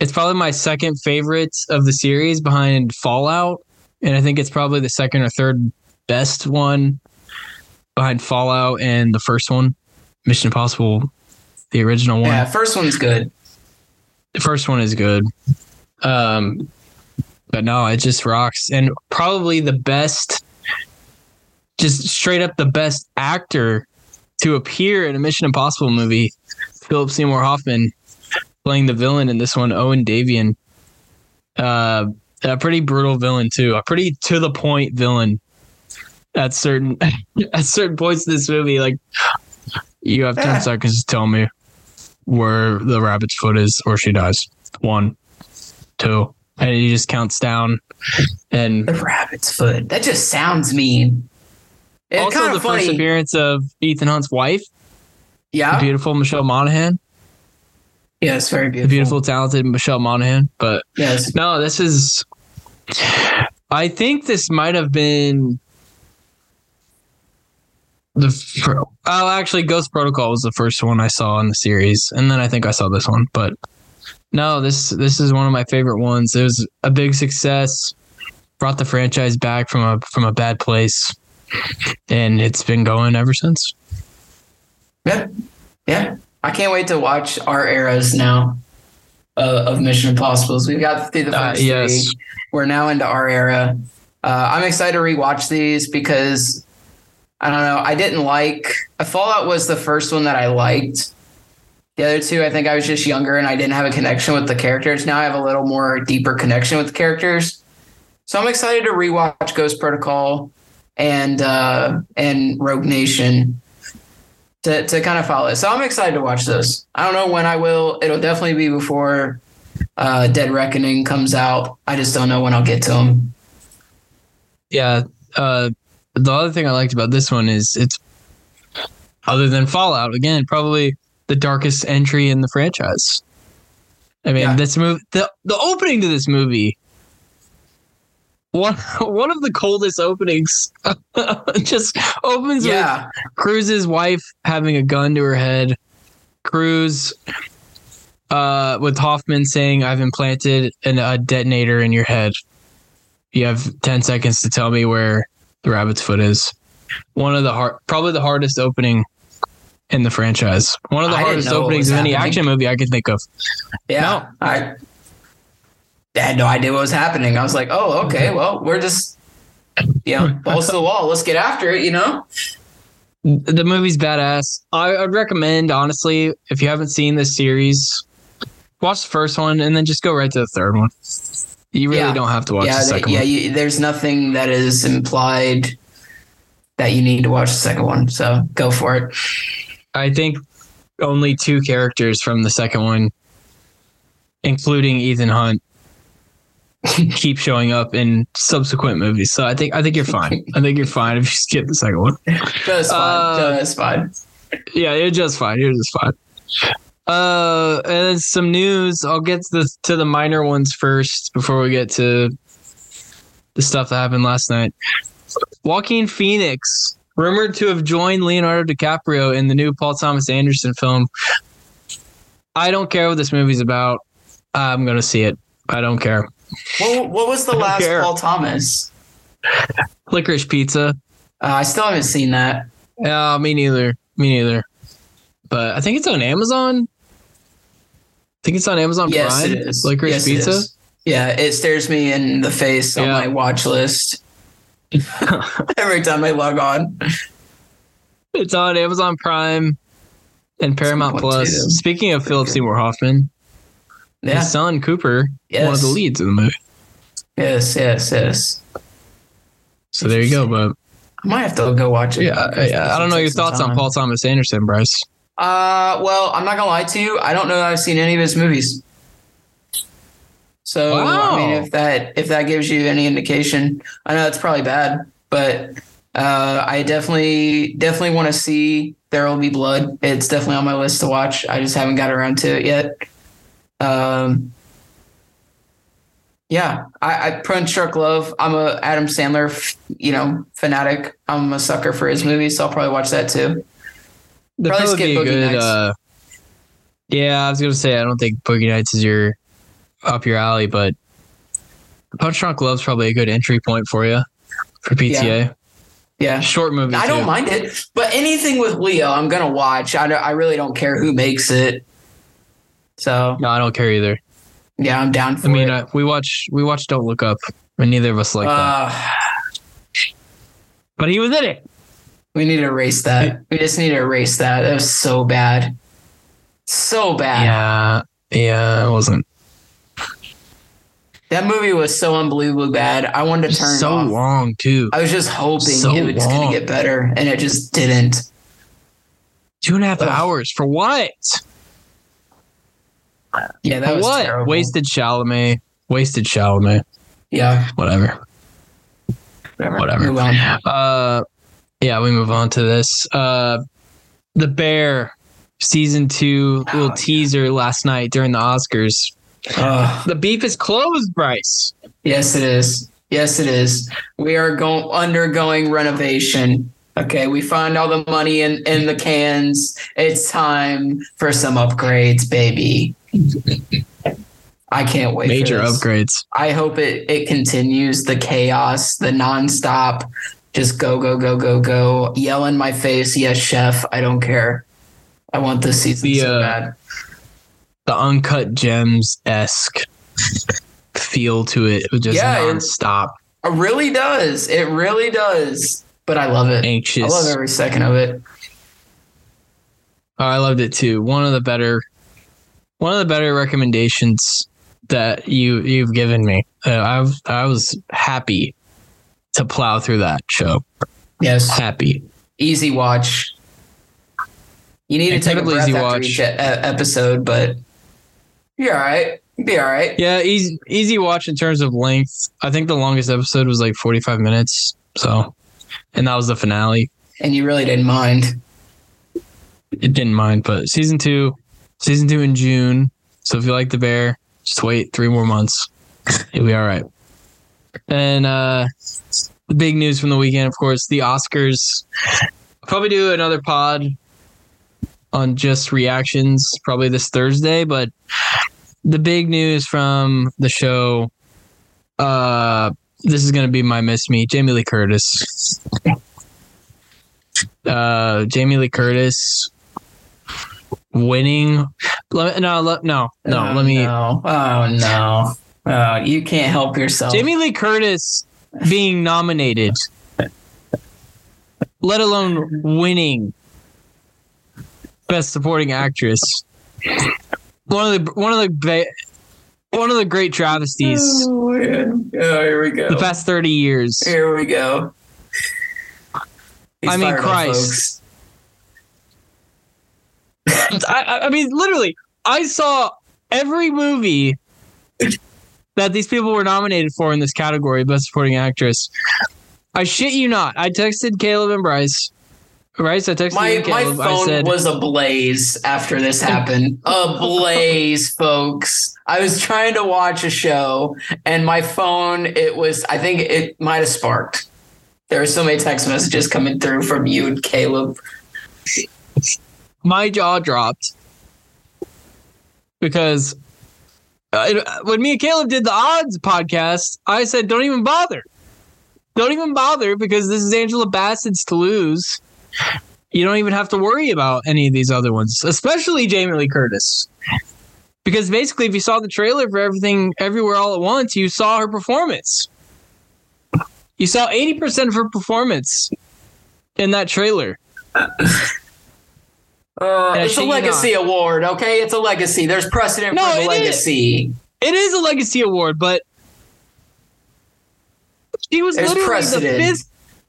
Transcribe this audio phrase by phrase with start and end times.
[0.00, 3.64] it's probably my second favorite of the series behind Fallout,
[4.02, 5.72] and I think it's probably the second or third
[6.08, 6.98] best one
[7.94, 9.74] behind Fallout and the first one,
[10.26, 11.12] Mission Impossible,
[11.70, 12.30] the original one.
[12.30, 13.30] Yeah, first one's good.
[14.32, 15.24] The first one is good.
[16.02, 16.68] Um,
[17.50, 18.70] but no, it just rocks.
[18.70, 20.44] And probably the best,
[21.78, 23.86] just straight up the best actor
[24.42, 26.32] to appear in a Mission Impossible movie,
[26.82, 27.92] Philip Seymour Hoffman
[28.64, 30.56] playing the villain in this one, Owen Davian.
[31.56, 32.06] Uh,
[32.42, 35.40] a pretty brutal villain too, a pretty to the point villain
[36.34, 36.96] at certain
[37.52, 38.80] at certain points in this movie.
[38.80, 38.96] Like
[40.00, 41.46] you have ten seconds to tell me
[42.24, 44.48] where the rabbit's foot is, or she dies.
[44.80, 45.16] One,
[45.98, 47.78] two, and he just counts down.
[48.50, 49.88] And The rabbit's foot.
[49.90, 51.28] That just sounds mean.
[52.12, 52.82] It's also kind the funny.
[52.84, 54.62] first appearance of Ethan Hunt's wife,
[55.52, 55.80] yeah.
[55.80, 56.98] beautiful Michelle Monaghan,
[58.20, 58.88] Yes, very beautiful.
[58.88, 59.20] the beautiful.
[59.20, 60.48] beautiful, talented Michelle Monaghan.
[60.58, 61.34] But Yes.
[61.34, 62.24] no, this is.
[63.70, 65.58] I think this might have been
[68.14, 68.86] the.
[69.06, 72.38] Oh, actually, Ghost Protocol was the first one I saw in the series, and then
[72.40, 73.26] I think I saw this one.
[73.32, 73.54] But
[74.32, 76.34] no, this this is one of my favorite ones.
[76.34, 77.94] It was a big success.
[78.58, 81.12] Brought the franchise back from a from a bad place,
[82.08, 83.74] and it's been going ever since.
[85.04, 85.28] Yeah.
[85.86, 86.16] Yeah.
[86.44, 88.56] I can't wait to watch our eras now
[89.36, 90.68] uh, of Mission Impossibles.
[90.68, 92.04] We've got through the Uh, first yes.
[92.04, 92.18] three.
[92.52, 93.76] We're now into our era.
[94.24, 96.64] Uh, I'm excited to rewatch these because
[97.40, 97.78] I don't know.
[97.78, 98.72] I didn't like
[99.04, 101.12] Fallout was the first one that I liked.
[101.96, 104.34] The other two, I think I was just younger and I didn't have a connection
[104.34, 105.04] with the characters.
[105.06, 107.62] Now I have a little more deeper connection with the characters.
[108.26, 110.50] So I'm excited to rewatch Ghost Protocol
[110.96, 113.60] and uh, and Rogue Nation
[114.62, 115.56] to, to kind of follow it.
[115.56, 116.86] So I'm excited to watch those.
[116.94, 117.98] I don't know when I will.
[118.02, 119.40] It'll definitely be before
[119.96, 121.78] uh, Dead Reckoning comes out.
[121.86, 123.34] I just don't know when I'll get to them.
[124.70, 125.02] Yeah.
[125.36, 125.70] Uh,
[126.14, 127.98] the other thing I liked about this one is it's
[129.26, 130.94] other than Fallout again, probably
[131.26, 133.22] the darkest entry in the franchise.
[134.24, 134.56] I mean, Yeah.
[134.56, 136.76] this movie, the the opening to this movie,
[138.52, 140.72] one one of the coldest openings,
[141.62, 145.76] just opens with Yeah, Cruise's wife having a gun to her head.
[146.44, 147.12] Cruz,
[148.30, 152.32] uh, with Hoffman saying, "I've implanted an, a detonator in your head.
[153.32, 155.26] You have ten seconds to tell me where
[155.62, 156.52] the rabbit's foot is."
[157.14, 159.04] One of the hard, probably the hardest opening
[159.88, 160.76] in the franchise.
[160.90, 162.28] One of the I hardest openings of any happening.
[162.28, 163.20] action movie I can think of.
[163.88, 164.30] yeah.
[164.40, 164.74] I, I
[166.20, 167.38] had no idea what was happening.
[167.38, 168.36] I was like, oh, okay, mm-hmm.
[168.36, 169.18] well, we're just,
[170.04, 171.06] you know, balls to the wall.
[171.06, 172.26] Let's get after it, you know?
[173.24, 174.62] The movie's badass.
[174.72, 178.04] I, I'd recommend, honestly, if you haven't seen this series,
[178.80, 180.90] watch the first one and then just go right to the third one.
[181.70, 182.12] You really Yeah.
[182.12, 183.18] don't have to watch yeah, the they- second yeah.
[183.20, 183.28] one.
[183.28, 185.78] You, there's nothing that is implied
[186.76, 188.08] that you need to watch the second one.
[188.08, 189.14] So go for it.
[189.94, 190.36] I think
[191.00, 193.10] only two characters from the second one,
[194.42, 195.62] including Ethan Hunt,
[197.14, 199.32] keep showing up in subsequent movies.
[199.32, 200.44] So I think I think you're fine.
[200.54, 202.16] I think you're fine if you skip the second one.
[202.64, 203.40] Just fine.
[203.40, 204.12] Uh, just fine.
[204.74, 205.58] Yeah, you're just fine.
[205.58, 206.12] You're just fine.
[207.06, 209.04] Uh, and some news.
[209.04, 212.30] I'll get to the to the minor ones first before we get to
[213.54, 214.74] the stuff that happened last night.
[215.64, 221.06] Joaquin Phoenix rumored to have joined Leonardo DiCaprio in the new Paul Thomas Anderson film.
[222.54, 224.00] I don't care what this movie's about.
[224.54, 225.38] I'm gonna see it.
[225.68, 226.28] I don't care.
[226.80, 228.02] What, what was the last care.
[228.02, 228.90] Paul Thomas?
[230.10, 230.88] Licorice Pizza.
[231.40, 232.66] Uh, I still haven't seen that.
[232.98, 233.94] Yeah, me neither.
[234.16, 234.62] Me neither.
[235.48, 236.86] but I think it's on Amazon.
[236.86, 239.52] I think it's on Amazon Yes, Prime.
[239.52, 239.84] it is.
[239.84, 240.50] Licorice Yes, Pizza.
[240.50, 240.76] is.
[241.04, 244.22] Yeah, it stares me in the face on my watch list
[245.76, 246.98] every time I log on.
[248.34, 249.76] It's on Amazon Prime
[250.60, 251.50] and Paramount Plus.
[251.76, 253.30] Speaking of Philip Seymour Hoffman,
[254.22, 254.38] Yeah.
[254.38, 255.64] his son Cooper, Yes.
[255.66, 256.54] one of the leads in the movie.
[257.36, 258.62] Yes, yes, yes.
[259.90, 260.46] So there you go.
[260.46, 260.76] But
[261.24, 262.24] I might have to go watch it.
[262.24, 265.02] yeah, I, I don't know your thoughts on Paul Thomas Anderson, Bryce.
[265.38, 267.18] Uh, well, I'm not gonna lie to you.
[267.18, 268.82] I don't know that I've seen any of his movies.
[270.64, 274.62] So I mean, if that if that gives you any indication, I know it's probably
[274.62, 275.78] bad, but
[276.14, 279.98] uh, I definitely definitely want to see There Will Be Blood.
[280.02, 281.46] It's definitely on my list to watch.
[281.48, 282.96] I just haven't got around to it yet.
[283.82, 284.52] Um,
[286.48, 288.34] yeah, I, I Punch Shark Love.
[288.38, 291.18] I'm a Adam Sandler, you know, fanatic.
[291.26, 293.64] I'm a sucker for his movies, so I'll probably watch that too.
[294.58, 295.52] That'd Probably skip Boogie good.
[295.52, 295.64] Nights.
[295.64, 295.92] Uh,
[297.08, 299.34] yeah, I was gonna say I don't think Boogie Nights is your
[300.02, 300.94] up your alley, but
[302.18, 304.20] Punch Drunk Love's probably a good entry point for you
[304.82, 305.54] for PTA.
[306.18, 306.40] Yeah.
[306.40, 306.94] Short movie.
[306.94, 309.96] I don't mind it, but anything with Leo, I'm gonna watch.
[309.96, 311.86] I, don't, I really don't care who makes it.
[313.02, 314.18] So No, I don't care either.
[314.78, 315.50] yeah, I'm down for it.
[315.50, 317.38] I mean, uh, we watch we watch Don't Look Up,
[317.78, 318.52] and neither of us like that.
[318.52, 319.08] Uh,
[320.96, 321.68] But he was in it.
[322.36, 323.40] we need to erase that.
[323.50, 324.62] We just need to erase that.
[324.62, 325.76] That was so bad,
[326.66, 327.44] so bad.
[328.30, 329.26] Yeah, yeah, it wasn't
[331.30, 333.06] That movie was so unbelievably bad.
[333.06, 334.90] I wanted to turn it so long too.
[334.92, 338.30] I was just hoping So it was gonna get better, and it just didn't.
[339.60, 340.08] Two and a half Ugh.
[340.08, 341.10] hours for what?
[343.62, 344.24] Yeah, that was what?
[344.24, 344.50] terrible.
[344.50, 345.60] Wasted Chalamet.
[345.88, 346.82] Wasted Chalamet.
[347.30, 348.24] Yeah, Whatever.
[349.58, 350.12] whatever.
[350.12, 350.58] Whatever.
[350.64, 351.22] Uh,
[351.80, 353.06] yeah, we move on to this.
[353.12, 353.58] Uh,
[354.34, 355.16] the Bear
[355.60, 356.94] season two little Oh, yeah.
[356.96, 359.12] teaser last night during the Oscars.
[359.56, 360.06] Ugh.
[360.06, 361.72] The beef is closed, Bryce.
[362.04, 362.88] Yes, it is.
[363.10, 363.90] Yes, it is.
[364.18, 366.72] We are going undergoing renovation.
[366.96, 369.76] Okay, we find all the money in, in the cans.
[369.96, 372.94] It's time for some upgrades, baby.
[374.70, 375.28] I can't wait.
[375.28, 376.24] Major upgrades.
[376.36, 380.10] I hope it it continues the chaos, the nonstop.
[380.54, 382.12] Just go, go, go, go, go.
[382.16, 383.84] Yell in my face, yes, chef.
[383.92, 384.64] I don't care.
[385.32, 386.74] I want this season The, so uh, bad.
[387.86, 389.80] The uncut gems esque
[390.94, 391.84] feel to it.
[391.92, 393.14] It just Yeah, nonstop.
[393.44, 394.48] It really does.
[394.48, 395.84] It really does.
[396.04, 396.64] But I love it.
[396.64, 397.10] I Anxious.
[397.10, 398.20] love every second of it.
[400.18, 401.00] Oh, I loved it too.
[401.00, 401.82] One of the better,
[402.82, 404.48] one of the better recommendations
[404.88, 406.44] that you you've given me.
[406.66, 408.56] Uh, I was I was happy
[409.34, 410.64] to plow through that show.
[411.20, 411.48] Yes.
[411.48, 412.02] Happy.
[412.38, 413.34] easy watch.
[414.88, 416.04] You need to take a breath easy after watch.
[416.06, 417.56] each e- episode, but
[418.58, 419.20] you're all right.
[419.36, 419.96] You'll be all right.
[419.98, 422.28] Yeah, easy easy watch in terms of length.
[422.42, 424.74] I think the longest episode was like forty five minutes.
[424.96, 425.34] So,
[425.94, 426.90] and that was the finale.
[427.20, 428.40] And you really didn't mind.
[429.70, 431.34] It didn't mind, but season two,
[431.82, 432.90] season two in June.
[433.24, 435.68] So if you like the bear, just wait three more months.
[436.32, 436.84] You'll be all right.
[437.88, 438.66] And uh
[439.48, 441.84] the big news from the weekend, of course, the Oscars.
[442.66, 443.84] Probably do another pod
[445.12, 447.90] on just reactions probably this Thursday, but
[448.84, 451.10] the big news from the show
[451.98, 452.70] uh
[453.04, 455.60] this is gonna be my miss me, Jamie Lee Curtis.
[457.66, 459.50] Uh Jamie Lee Curtis
[460.92, 461.66] winning
[462.10, 464.20] let, no let, no no Oh, let me No.
[464.24, 465.32] Oh no.
[465.64, 467.12] Oh, you can't help yourself.
[467.14, 468.26] Jamie Lee Curtis
[468.68, 469.74] being nominated,
[471.80, 473.32] let alone winning
[475.08, 476.20] Best Supporting Actress.
[477.66, 478.86] One of the one of the ba-
[479.78, 482.10] one of the great travesties Oh, man.
[482.20, 482.88] Oh, here we go.
[482.88, 484.00] the past thirty years.
[484.04, 484.92] Here we go.
[486.80, 488.00] He's I mean, Christ.
[488.00, 488.01] folks.
[490.88, 492.90] I, I- I mean, literally, I saw
[493.30, 494.36] every movie
[495.76, 498.90] that these people were nominated for in this category, Best Supporting Actress.
[499.74, 500.54] I shit you not.
[500.58, 502.10] I texted Caleb and Bryce.
[502.76, 504.00] Bryce, I texted My my Caleb.
[504.00, 506.78] I phone said, was ablaze after this happened.
[506.84, 508.94] ablaze, folks.
[509.06, 513.60] I was trying to watch a show and my phone, it was I think it
[513.60, 514.46] might have sparked.
[515.08, 517.98] There were so many text messages coming through from you and Caleb.
[519.84, 520.92] My jaw dropped
[522.80, 523.34] because
[524.32, 528.22] uh, when me and Caleb did the odds podcast, I said, "Don't even bother,
[529.16, 532.20] don't even bother," because this is Angela Bassett's to lose,
[533.12, 536.48] you don't even have to worry about any of these other ones, especially Jamie Lee
[536.48, 537.08] Curtis.
[538.04, 541.58] Because basically, if you saw the trailer for everything everywhere all at once, you saw
[541.60, 542.48] her performance.
[543.96, 545.88] You saw 80% of her performance
[546.76, 547.58] in that trailer.
[549.82, 551.80] Uh, it's a legacy award, okay?
[551.82, 552.46] It's a legacy.
[552.46, 553.48] There's precedent No, for the it is.
[553.48, 554.34] legacy.
[554.60, 556.02] It is a legacy award, but
[558.50, 559.58] she was There's literally precedent.
[559.58, 559.88] the fifth.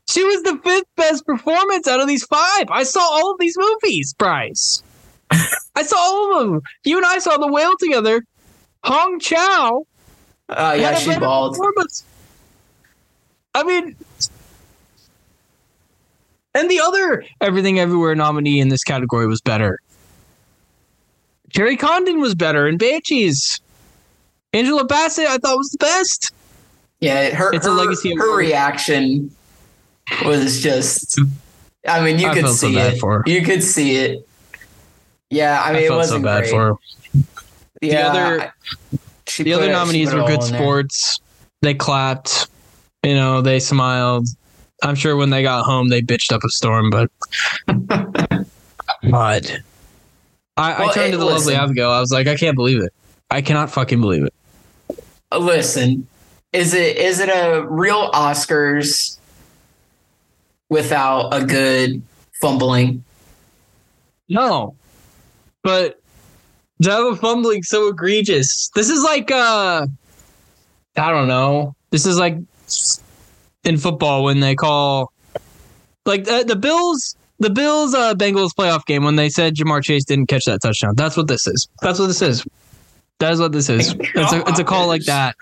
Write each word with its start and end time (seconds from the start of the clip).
She 0.09 0.23
was 0.23 0.43
the 0.43 0.59
fifth 0.63 0.85
best 0.97 1.25
performance 1.25 1.87
out 1.87 1.99
of 2.01 2.07
these 2.07 2.25
five. 2.25 2.65
I 2.69 2.83
saw 2.83 2.99
all 2.99 3.31
of 3.31 3.37
these 3.39 3.55
movies, 3.57 4.13
Bryce. 4.17 4.83
I 5.31 5.83
saw 5.83 5.97
all 5.97 6.39
of 6.41 6.47
them. 6.51 6.61
You 6.83 6.97
and 6.97 7.05
I 7.05 7.19
saw 7.19 7.37
the 7.37 7.47
whale 7.47 7.73
together. 7.79 8.23
Hong 8.83 9.19
Chau. 9.19 9.85
Uh, 10.49 10.75
yeah, 10.77 10.95
she's 10.95 11.17
bald. 11.17 11.57
I 13.55 13.63
mean, 13.63 13.95
and 16.55 16.69
the 16.69 16.79
other 16.79 17.23
Everything 17.41 17.79
Everywhere 17.79 18.15
nominee 18.15 18.59
in 18.59 18.69
this 18.69 18.83
category 18.83 19.27
was 19.27 19.41
better. 19.41 19.79
Kerry 21.53 21.77
Condon 21.77 22.19
was 22.19 22.33
better 22.35 22.67
in 22.67 22.77
Banshees. 22.77 23.59
Angela 24.53 24.85
Bassett, 24.85 25.27
I 25.27 25.37
thought 25.37 25.57
was 25.57 25.69
the 25.69 25.77
best. 25.79 26.31
Yeah, 26.99 27.31
her 27.35 27.53
It's 27.53 27.65
a 27.65 27.69
her, 27.69 27.75
legacy 27.75 28.15
her 28.15 28.35
reaction 28.35 29.29
was 30.25 30.61
just. 30.61 31.19
I 31.87 32.03
mean, 32.03 32.17
you 32.19 32.27
I 32.27 32.33
could 32.33 32.45
so 32.47 32.53
see 32.53 32.75
bad 32.75 32.93
it. 32.93 33.27
You 33.27 33.41
could 33.43 33.61
see 33.63 33.95
it. 33.97 34.27
Yeah, 35.29 35.61
I 35.61 35.69
I, 35.69 35.73
mean, 35.73 35.83
it 35.83 35.87
felt 35.87 36.05
so 36.05 36.19
wasn't 36.19 36.23
bad 36.23 36.39
great. 36.41 36.51
for 36.51 36.67
her. 36.67 37.21
Yeah, 37.81 38.07
other- 38.09 38.53
she 39.27 39.43
The 39.43 39.53
other 39.53 39.71
nominees 39.71 40.13
were 40.13 40.21
good 40.21 40.43
in 40.43 40.51
there. 40.51 40.59
sports. 40.59 41.19
They 41.61 41.73
clapped. 41.73 42.47
You 43.03 43.15
know, 43.15 43.41
they 43.41 43.59
smiled. 43.59 44.27
I'm 44.84 44.96
sure 44.96 45.15
when 45.15 45.30
they 45.30 45.41
got 45.41 45.63
home, 45.63 45.88
they 45.88 46.02
bitched 46.02 46.32
up 46.32 46.43
a 46.43 46.50
storm, 46.50 46.89
but. 46.89 47.10
but. 49.10 49.60
I, 50.56 50.84
I 50.84 50.93
turned 50.93 51.06
hey, 51.06 51.12
to 51.12 51.17
the 51.17 51.26
lovely 51.26 51.54
listen. 51.54 51.56
Abigail. 51.56 51.89
I 51.89 52.00
was 52.00 52.12
like, 52.12 52.28
I 52.28 52.36
can't 52.36 52.56
believe 52.56 52.82
it. 52.82 52.93
I 53.32 53.41
cannot 53.41 53.72
fucking 53.72 54.00
believe 54.00 54.26
it. 54.26 54.34
Listen, 55.36 56.08
is 56.52 56.76
it 56.76 56.98
is 56.98 57.19
it 57.19 57.30
a 57.30 57.65
real 57.67 58.12
Oscars 58.12 59.17
without 60.69 61.34
a 61.34 61.43
good 61.43 62.04
fumbling? 62.39 63.04
No. 64.30 64.76
But 65.63 66.00
to 66.84 66.91
have 66.91 67.06
a 67.06 67.15
fumbling 67.15 67.63
so 67.63 67.88
egregious. 67.88 68.69
This 68.76 68.89
is 68.89 69.04
like 69.04 69.32
uh 69.32 69.88
I 70.96 71.10
don't 71.10 71.28
know. 71.28 71.76
This 71.89 72.06
is 72.06 72.19
like 72.19 72.38
in 73.63 73.78
football 73.78 74.23
when 74.23 74.39
they 74.39 74.56
call 74.56 75.12
like 76.06 76.28
uh, 76.28 76.43
the 76.43 76.56
Bills 76.56 77.15
the 77.39 77.49
Bills 77.49 77.93
uh 77.93 78.13
Bengals 78.15 78.52
playoff 78.52 78.86
game 78.86 79.04
when 79.04 79.15
they 79.15 79.30
said 79.30 79.56
Ja'Marr 79.56 79.84
Chase 79.84 80.06
didn't 80.06 80.28
catch 80.28 80.45
that 80.45 80.62
touchdown. 80.62 80.95
That's 80.95 81.17
what 81.17 81.28
this 81.28 81.47
is. 81.47 81.67
That's 81.82 81.99
what 81.99 82.08
this 82.08 82.21
is. 82.21 82.45
That 83.19 83.34
is 83.34 83.39
what 83.39 83.52
this 83.52 83.69
is. 83.69 83.95
It's 83.99 84.34
a 84.34 84.43
it's 84.47 84.60
a 84.60 84.63
call 84.63 84.88
like 84.88 85.06
that. 85.06 85.36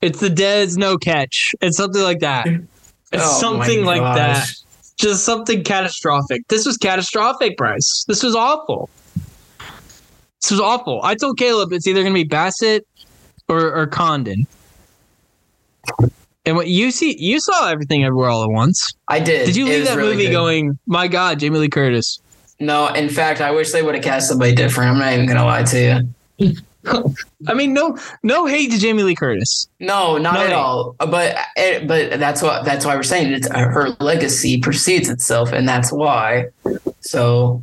It's 0.00 0.20
the 0.20 0.28
Dez 0.28 0.76
no 0.76 0.96
catch. 0.98 1.54
It's 1.60 1.76
something 1.76 2.02
like 2.02 2.20
that. 2.20 2.46
It's 2.46 2.62
Oh 3.14 3.40
something 3.40 3.84
like 3.84 4.02
that 4.02 4.48
just 4.98 5.24
something 5.24 5.62
catastrophic. 5.64 6.46
This 6.48 6.66
was 6.66 6.76
catastrophic, 6.76 7.56
Bryce. 7.56 8.04
This 8.06 8.22
was 8.22 8.34
awful. 8.34 8.90
This 10.42 10.50
was 10.50 10.60
awful. 10.60 11.00
I 11.02 11.14
told 11.14 11.38
Caleb 11.38 11.72
it's 11.72 11.86
either 11.86 12.02
going 12.02 12.12
to 12.12 12.18
be 12.18 12.24
Bassett 12.24 12.86
or, 13.48 13.72
or 13.72 13.86
Condon. 13.86 14.46
And 16.48 16.56
what 16.56 16.66
you 16.68 16.90
see, 16.90 17.14
you 17.18 17.40
saw 17.40 17.68
everything 17.68 18.04
everywhere 18.04 18.30
all 18.30 18.42
at 18.42 18.48
once. 18.50 18.94
I 19.06 19.20
did. 19.20 19.44
Did 19.44 19.54
you 19.54 19.66
leave 19.66 19.84
that 19.84 19.96
really 19.98 20.12
movie 20.12 20.26
good. 20.28 20.32
going, 20.32 20.78
my 20.86 21.06
God, 21.06 21.38
Jamie 21.40 21.58
Lee 21.58 21.68
Curtis? 21.68 22.20
No, 22.58 22.86
in 22.88 23.10
fact, 23.10 23.42
I 23.42 23.50
wish 23.50 23.70
they 23.72 23.82
would 23.82 23.94
have 23.94 24.02
cast 24.02 24.30
somebody 24.30 24.54
different. 24.54 24.92
I'm 24.92 24.98
not 24.98 25.12
even 25.12 25.26
gonna 25.26 25.44
lie 25.44 25.62
to 25.64 26.04
you. 26.38 26.54
I 27.46 27.52
mean, 27.52 27.74
no, 27.74 27.98
no 28.22 28.46
hate 28.46 28.70
to 28.70 28.78
Jamie 28.78 29.02
Lee 29.02 29.14
Curtis. 29.14 29.68
No, 29.78 30.16
not 30.16 30.34
No, 30.34 30.40
at 30.40 30.48
no. 30.50 30.56
all. 30.56 30.96
But 30.98 31.36
eh, 31.58 31.84
but 31.84 32.18
that's 32.18 32.40
what 32.40 32.64
that's 32.64 32.86
why 32.86 32.96
we're 32.96 33.02
saying 33.02 33.30
it's 33.30 33.48
her 33.50 33.90
legacy 34.00 34.58
precedes 34.58 35.10
itself, 35.10 35.52
and 35.52 35.68
that's 35.68 35.92
why. 35.92 36.46
So 37.00 37.62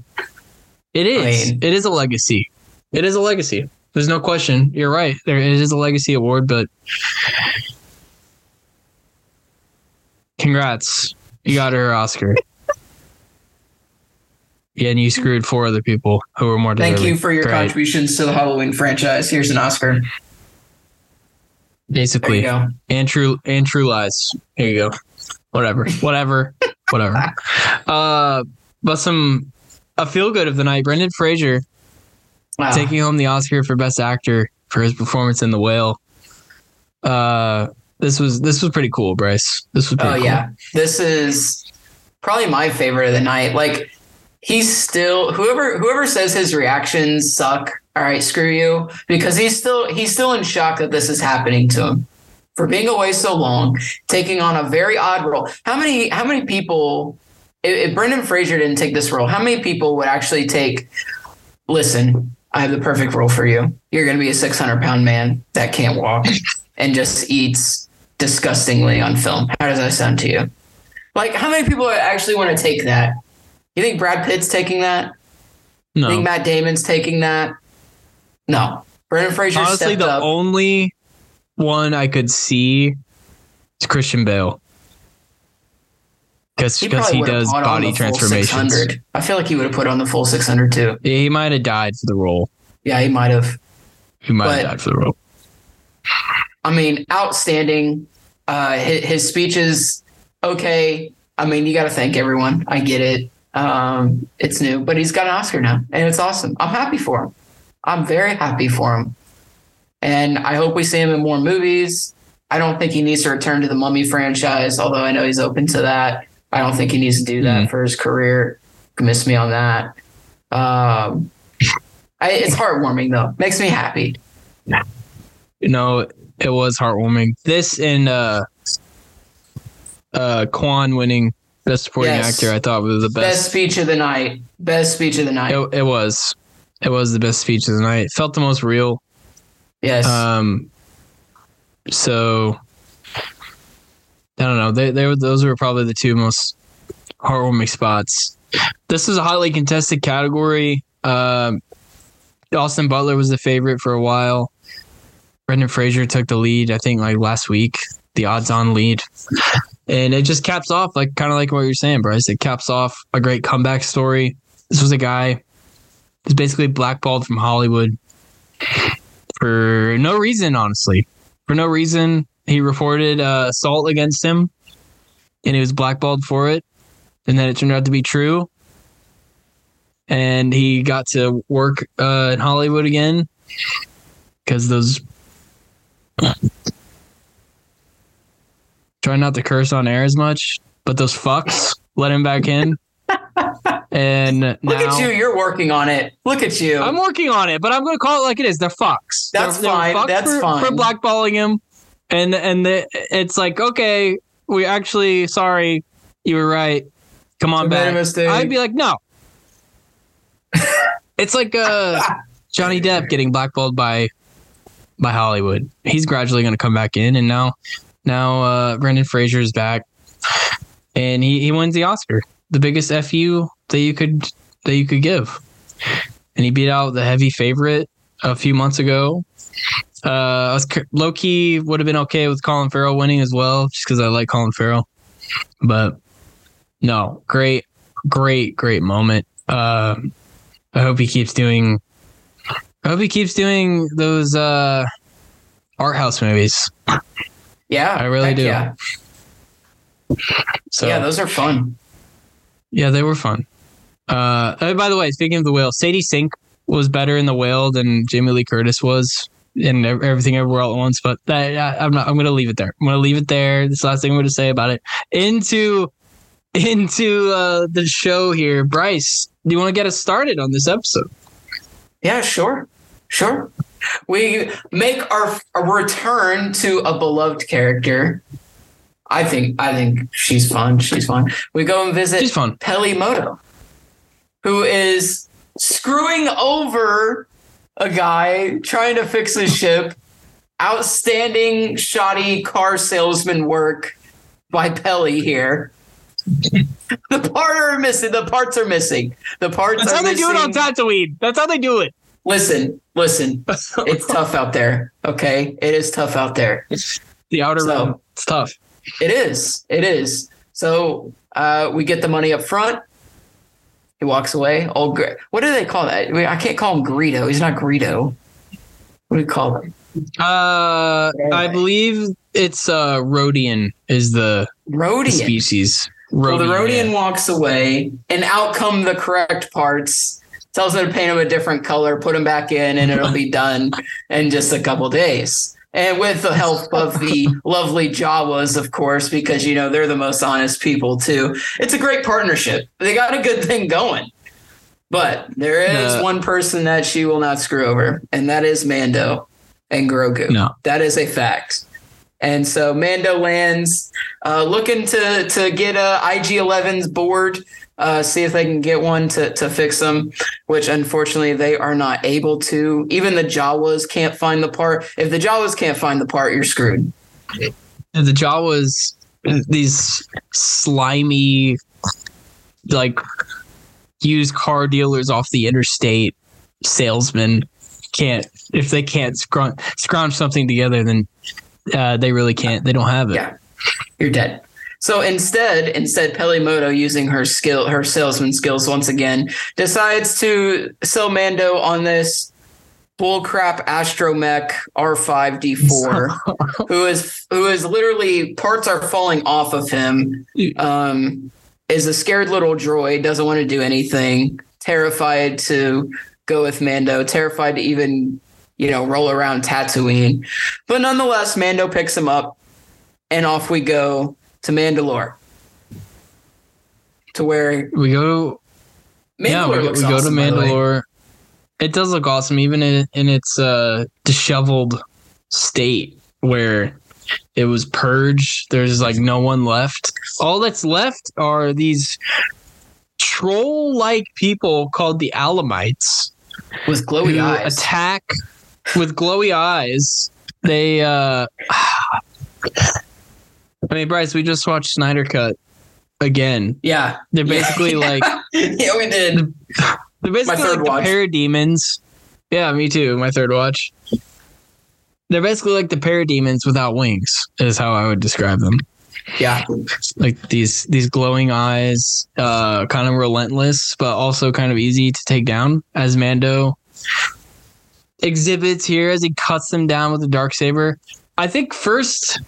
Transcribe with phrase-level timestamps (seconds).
[0.94, 1.50] It is.
[1.50, 2.52] mean- it is a legacy.
[2.92, 3.68] It is a legacy.
[3.94, 4.70] There's no question.
[4.76, 5.16] You're right.
[5.26, 6.68] There it is a legacy award, but
[10.38, 11.16] congrats.
[11.44, 12.36] You got her Oscar.
[14.76, 17.14] Yeah, and you screwed four other people who were more thank deserving.
[17.14, 17.54] you for your Great.
[17.54, 19.30] contributions to the Halloween franchise.
[19.30, 20.02] Here's an Oscar.
[21.90, 22.46] Basically,
[22.90, 24.32] and true and true lies.
[24.56, 24.92] Here you go.
[25.52, 25.86] Whatever.
[26.02, 26.54] Whatever.
[26.90, 27.34] Whatever.
[27.88, 28.44] Uh,
[28.84, 29.52] but some
[29.98, 30.84] a feel good of the night.
[30.84, 31.62] Brendan Fraser
[32.58, 32.72] Wow.
[32.72, 36.00] taking home the Oscar for Best Actor for his performance in The Whale.
[37.04, 37.68] Uh,
[38.00, 39.66] this was this was pretty cool, Bryce.
[39.74, 40.26] This was pretty Oh cool.
[40.26, 41.64] yeah, this is
[42.22, 43.54] probably my favorite of the night.
[43.56, 43.90] Like
[44.42, 47.72] he's still whoever whoever says his reactions suck.
[47.96, 51.70] All right, screw you, because he's still he's still in shock that this is happening
[51.70, 52.08] to him
[52.58, 53.78] for being away so long,
[54.08, 55.48] taking on a very odd role.
[55.64, 57.18] How many how many people?
[57.64, 60.90] If, if Brendan Fraser didn't take this role, how many people would actually take?
[61.68, 63.74] Listen, I have the perfect role for you.
[63.92, 66.26] You're going to be a 600 pound man that can't walk
[66.78, 69.48] and just eats disgustingly on film.
[69.60, 70.50] How does that sound to you?
[71.16, 73.14] Like, how many people actually want to take that?
[73.76, 75.14] You think Brad Pitt's taking that?
[75.94, 77.56] You No, think Matt Damon's taking that?
[78.48, 78.84] No.
[79.10, 80.24] Brendan Fraser honestly, the up.
[80.24, 80.94] only
[81.56, 82.96] one I could see
[83.80, 84.62] is Christian Bale.
[86.58, 88.74] Because He he does body transformations.
[89.14, 90.98] I feel like he would have put on the full 600 too.
[91.02, 92.50] Yeah, he might have died for the role.
[92.84, 93.58] Yeah, he might have.
[94.20, 95.18] He might But- have died for the role.
[96.66, 98.08] I mean, outstanding.
[98.48, 100.04] Uh, his, his speech is
[100.44, 101.12] okay.
[101.38, 102.66] I mean, you got to thank everyone.
[102.68, 103.30] I get it.
[103.54, 106.58] Um, it's new, but he's got an Oscar now, and it's awesome.
[106.60, 107.36] I'm happy for him.
[107.84, 109.16] I'm very happy for him,
[110.02, 112.14] and I hope we see him in more movies.
[112.52, 115.40] I don't think he needs to return to the Mummy franchise, although I know he's
[115.40, 116.28] open to that.
[116.52, 117.70] I don't think he needs to do that Mhm.
[117.70, 118.60] for his career.
[119.00, 119.86] Miss me on that.
[120.52, 121.32] Um,
[122.20, 123.34] I, it's heartwarming though.
[123.38, 124.16] Makes me happy.
[125.60, 126.08] You know,
[126.40, 127.30] it was heartwarming.
[127.44, 128.46] This and uh,
[130.14, 131.34] uh, Quan winning
[131.66, 132.36] Best Supporting Yes.
[132.36, 133.50] Actor, I thought was the Best best.
[133.50, 134.42] speech of the night.
[134.60, 135.54] Best speech of the night.
[135.54, 136.36] It, it was.
[136.82, 138.06] It was the best speech of the night.
[138.06, 139.02] It felt the most real.
[139.82, 140.06] Yes.
[140.06, 140.70] Um,
[141.90, 142.60] so
[143.18, 144.72] I don't know.
[144.72, 146.56] They they were those were probably the two most
[147.20, 148.38] heartwarming spots.
[148.90, 150.84] this is a hotly contested category.
[151.04, 151.62] Um,
[152.56, 154.52] Austin Butler was the favorite for a while.
[155.48, 157.78] Brendan Fraser took the lead, I think, like last week,
[158.16, 159.02] the odds on lead.
[159.88, 162.28] And it just caps off, like kind of like what you're saying, Bryce.
[162.28, 164.36] It caps off a great comeback story.
[164.70, 165.44] This was a guy
[166.24, 167.98] who's basically blackballed from Hollywood
[169.40, 171.08] for no reason, honestly.
[171.46, 172.26] For no reason.
[172.48, 174.50] He reported uh, assault against him
[175.46, 176.66] and he was blackballed for it.
[177.28, 178.50] And then it turned out to be true.
[180.08, 183.28] And he got to work uh, in Hollywood again
[184.44, 185.02] because those.
[189.02, 192.78] Try not to curse on air as much, but those fucks let him back in.
[193.92, 195.08] And Look now, at you.
[195.08, 196.14] You're working on it.
[196.26, 196.80] Look at you.
[196.80, 198.58] I'm working on it, but I'm going to call it like it is.
[198.58, 199.32] They're fucks.
[199.32, 199.96] That's They're- they're fine.
[199.96, 200.66] fucks That's for, fine.
[200.66, 201.62] For blackballing him,
[202.10, 205.86] and and the, it's like okay, we actually sorry,
[206.26, 206.86] you were right.
[207.40, 207.94] Come on We back.
[207.94, 208.28] mistake.
[208.28, 208.98] I'd be like, no.
[211.18, 212.02] it's like uh,
[212.52, 214.10] Johnny Depp getting blackballed by
[215.00, 215.70] by Hollywood.
[215.84, 217.54] He's gradually going to come back in, and now
[218.06, 219.84] now uh, Brendan Fraser is back,
[220.96, 224.24] and he he wins the Oscar, the biggest fu that you could
[224.66, 225.40] that you could give,
[226.36, 227.90] and he beat out the heavy favorite
[228.24, 229.24] a few months ago.
[230.06, 233.68] Uh, I was low key would have been okay with Colin Farrell winning as well,
[233.70, 234.88] just because I like Colin Farrell,
[235.62, 235.98] but
[236.82, 237.66] no, great,
[238.08, 239.26] great, great moment.
[239.48, 239.96] Uh,
[240.74, 241.82] I hope he keeps doing.
[242.86, 244.86] I hope he keeps doing those uh,
[245.80, 246.70] art house movies.
[247.68, 248.44] yeah, I really do.
[248.44, 248.74] Yeah.
[250.72, 251.78] So yeah, those are fun.
[252.72, 253.46] Yeah, they were fun.
[254.08, 256.32] Uh, oh, by the way, speaking of the whale, Sadie Sink
[256.68, 260.78] was better in the whale than Jamie Lee Curtis was in everything everywhere all at
[260.78, 261.02] once.
[261.02, 262.08] But that, I- I'm not.
[262.08, 262.74] I'm gonna leave it there.
[262.80, 263.68] I'm gonna leave it there.
[263.68, 264.84] This last thing I'm gonna say about it.
[265.12, 265.92] Into
[266.54, 269.28] into uh, the show here, Bryce.
[269.48, 271.10] Do you want to get us started on this episode?
[272.02, 272.68] Yeah, sure,
[273.08, 273.52] sure.
[274.08, 278.24] We make our, our return to a beloved character.
[279.08, 280.80] I think I think she's fun.
[280.80, 281.32] She's fun.
[281.54, 282.58] We go and visit She's fun.
[282.58, 283.40] Peli Motto,
[284.44, 287.28] who is screwing over
[287.78, 289.94] a guy trying to fix his ship.
[290.62, 293.98] Outstanding shoddy car salesman work
[294.50, 295.72] by Peli here.
[296.26, 298.12] the part are missing.
[298.12, 299.16] The parts are missing.
[299.40, 300.62] The parts That's how they do it on missing.
[300.62, 301.20] Tatooine.
[301.20, 301.94] That's how they do it.
[302.26, 303.44] Listen, listen.
[303.48, 304.92] It's tough out there.
[305.06, 306.66] Okay, it is tough out there.
[306.70, 307.96] It's the outer So- rim.
[308.14, 308.52] It's tough.
[309.02, 309.66] It is.
[309.70, 310.30] It is.
[310.54, 312.80] So uh, we get the money up front.
[314.00, 314.68] He walks away.
[314.70, 316.14] Old, Gre- what do they call that?
[316.14, 317.28] I can't call him Greedo.
[317.28, 318.14] He's not Greedo.
[319.08, 319.74] What do you call him?
[320.20, 325.12] Uh, I believe it's uh Rodian is the Rodian.
[325.12, 325.90] species.
[326.12, 330.22] Well, the Rodian, Rodian walks away, and out come the correct parts.
[330.56, 333.30] Tells them to paint them a different color, put them back in, and it'll be
[333.30, 333.72] done
[334.10, 335.56] in just a couple days.
[335.74, 339.98] And with the help of the lovely Jawas, of course, because you know they're the
[339.98, 341.36] most honest people too.
[341.60, 342.70] It's a great partnership.
[342.80, 344.10] They got a good thing going.
[344.90, 348.64] But there is The- one person that she will not screw over, and that is
[348.64, 349.28] Mando
[349.70, 350.30] and Grogu.
[350.30, 350.52] No.
[350.64, 351.66] That is a fact.
[352.22, 353.92] And so Mando lands,
[354.26, 357.40] uh, looking to to get uh, IG-11's board,
[357.78, 360.12] uh, see if they can get one to to fix them.
[360.48, 362.88] Which unfortunately they are not able to.
[362.90, 364.86] Even the Jawas can't find the part.
[364.98, 366.92] If the Jawas can't find the part, you're screwed.
[367.34, 367.54] the
[367.94, 368.96] Jawas,
[369.48, 371.58] these slimy,
[372.70, 373.00] like
[374.02, 376.16] used car dealers off the interstate
[376.64, 377.44] salesmen
[377.92, 381.08] can't if they can't scrunch scrounge something together, then
[381.74, 382.64] uh, they really can't.
[382.66, 383.16] They don't have it.
[383.16, 383.38] Yeah.
[384.00, 384.42] You're dead.
[384.86, 390.76] So instead, instead, Peli Motto, using her skill, her salesman skills once again, decides to
[390.84, 392.32] sell Mando on this
[393.00, 400.24] bullcrap astromech R5-D4, who is who is literally parts are falling off of him.
[400.58, 401.32] Um,
[401.68, 405.92] is a scared little droid, doesn't want to do anything, terrified to
[406.28, 408.22] go with Mando, terrified to even
[408.58, 410.28] you know roll around Tatooine.
[410.68, 412.38] But nonetheless, Mando picks him up,
[413.10, 414.16] and off we go
[414.46, 415.16] to Mandalore.
[417.16, 418.40] To where We go.
[419.20, 420.30] Mandalore yeah, we, go- we go to awesome, way.
[420.30, 420.82] Mandalore.
[421.60, 424.80] It does look awesome, even in, in its uh, disheveled
[425.30, 426.78] state where
[427.36, 428.52] it was purged.
[428.52, 429.92] There's like no one left.
[430.20, 431.98] All that's left are these
[433.00, 436.12] troll-like people called the Alamites
[436.68, 437.58] with glowy eyes.
[437.58, 438.04] attack
[438.76, 440.12] with glowy eyes.
[440.44, 441.26] They, uh,
[443.70, 445.36] I mean, Bryce, we just watched Snyder Cut,
[446.02, 446.60] again.
[446.64, 446.98] Yeah.
[447.12, 447.78] They're basically Yeah.
[447.78, 449.34] like yeah, we did.
[450.02, 450.86] they're basically like the watch.
[450.86, 451.80] parademons.
[452.32, 452.98] Yeah, me too.
[452.98, 453.72] My third watch.
[455.10, 458.60] They're basically like the parademons without wings, is how I would describe them.
[459.20, 459.44] Yeah.
[459.98, 465.00] Like these these glowing eyes, uh, kind of relentless, but also kind of easy to
[465.06, 466.58] take down, as Mando
[468.00, 470.78] exhibits here as he cuts them down with the dark saber.
[471.18, 472.20] I think first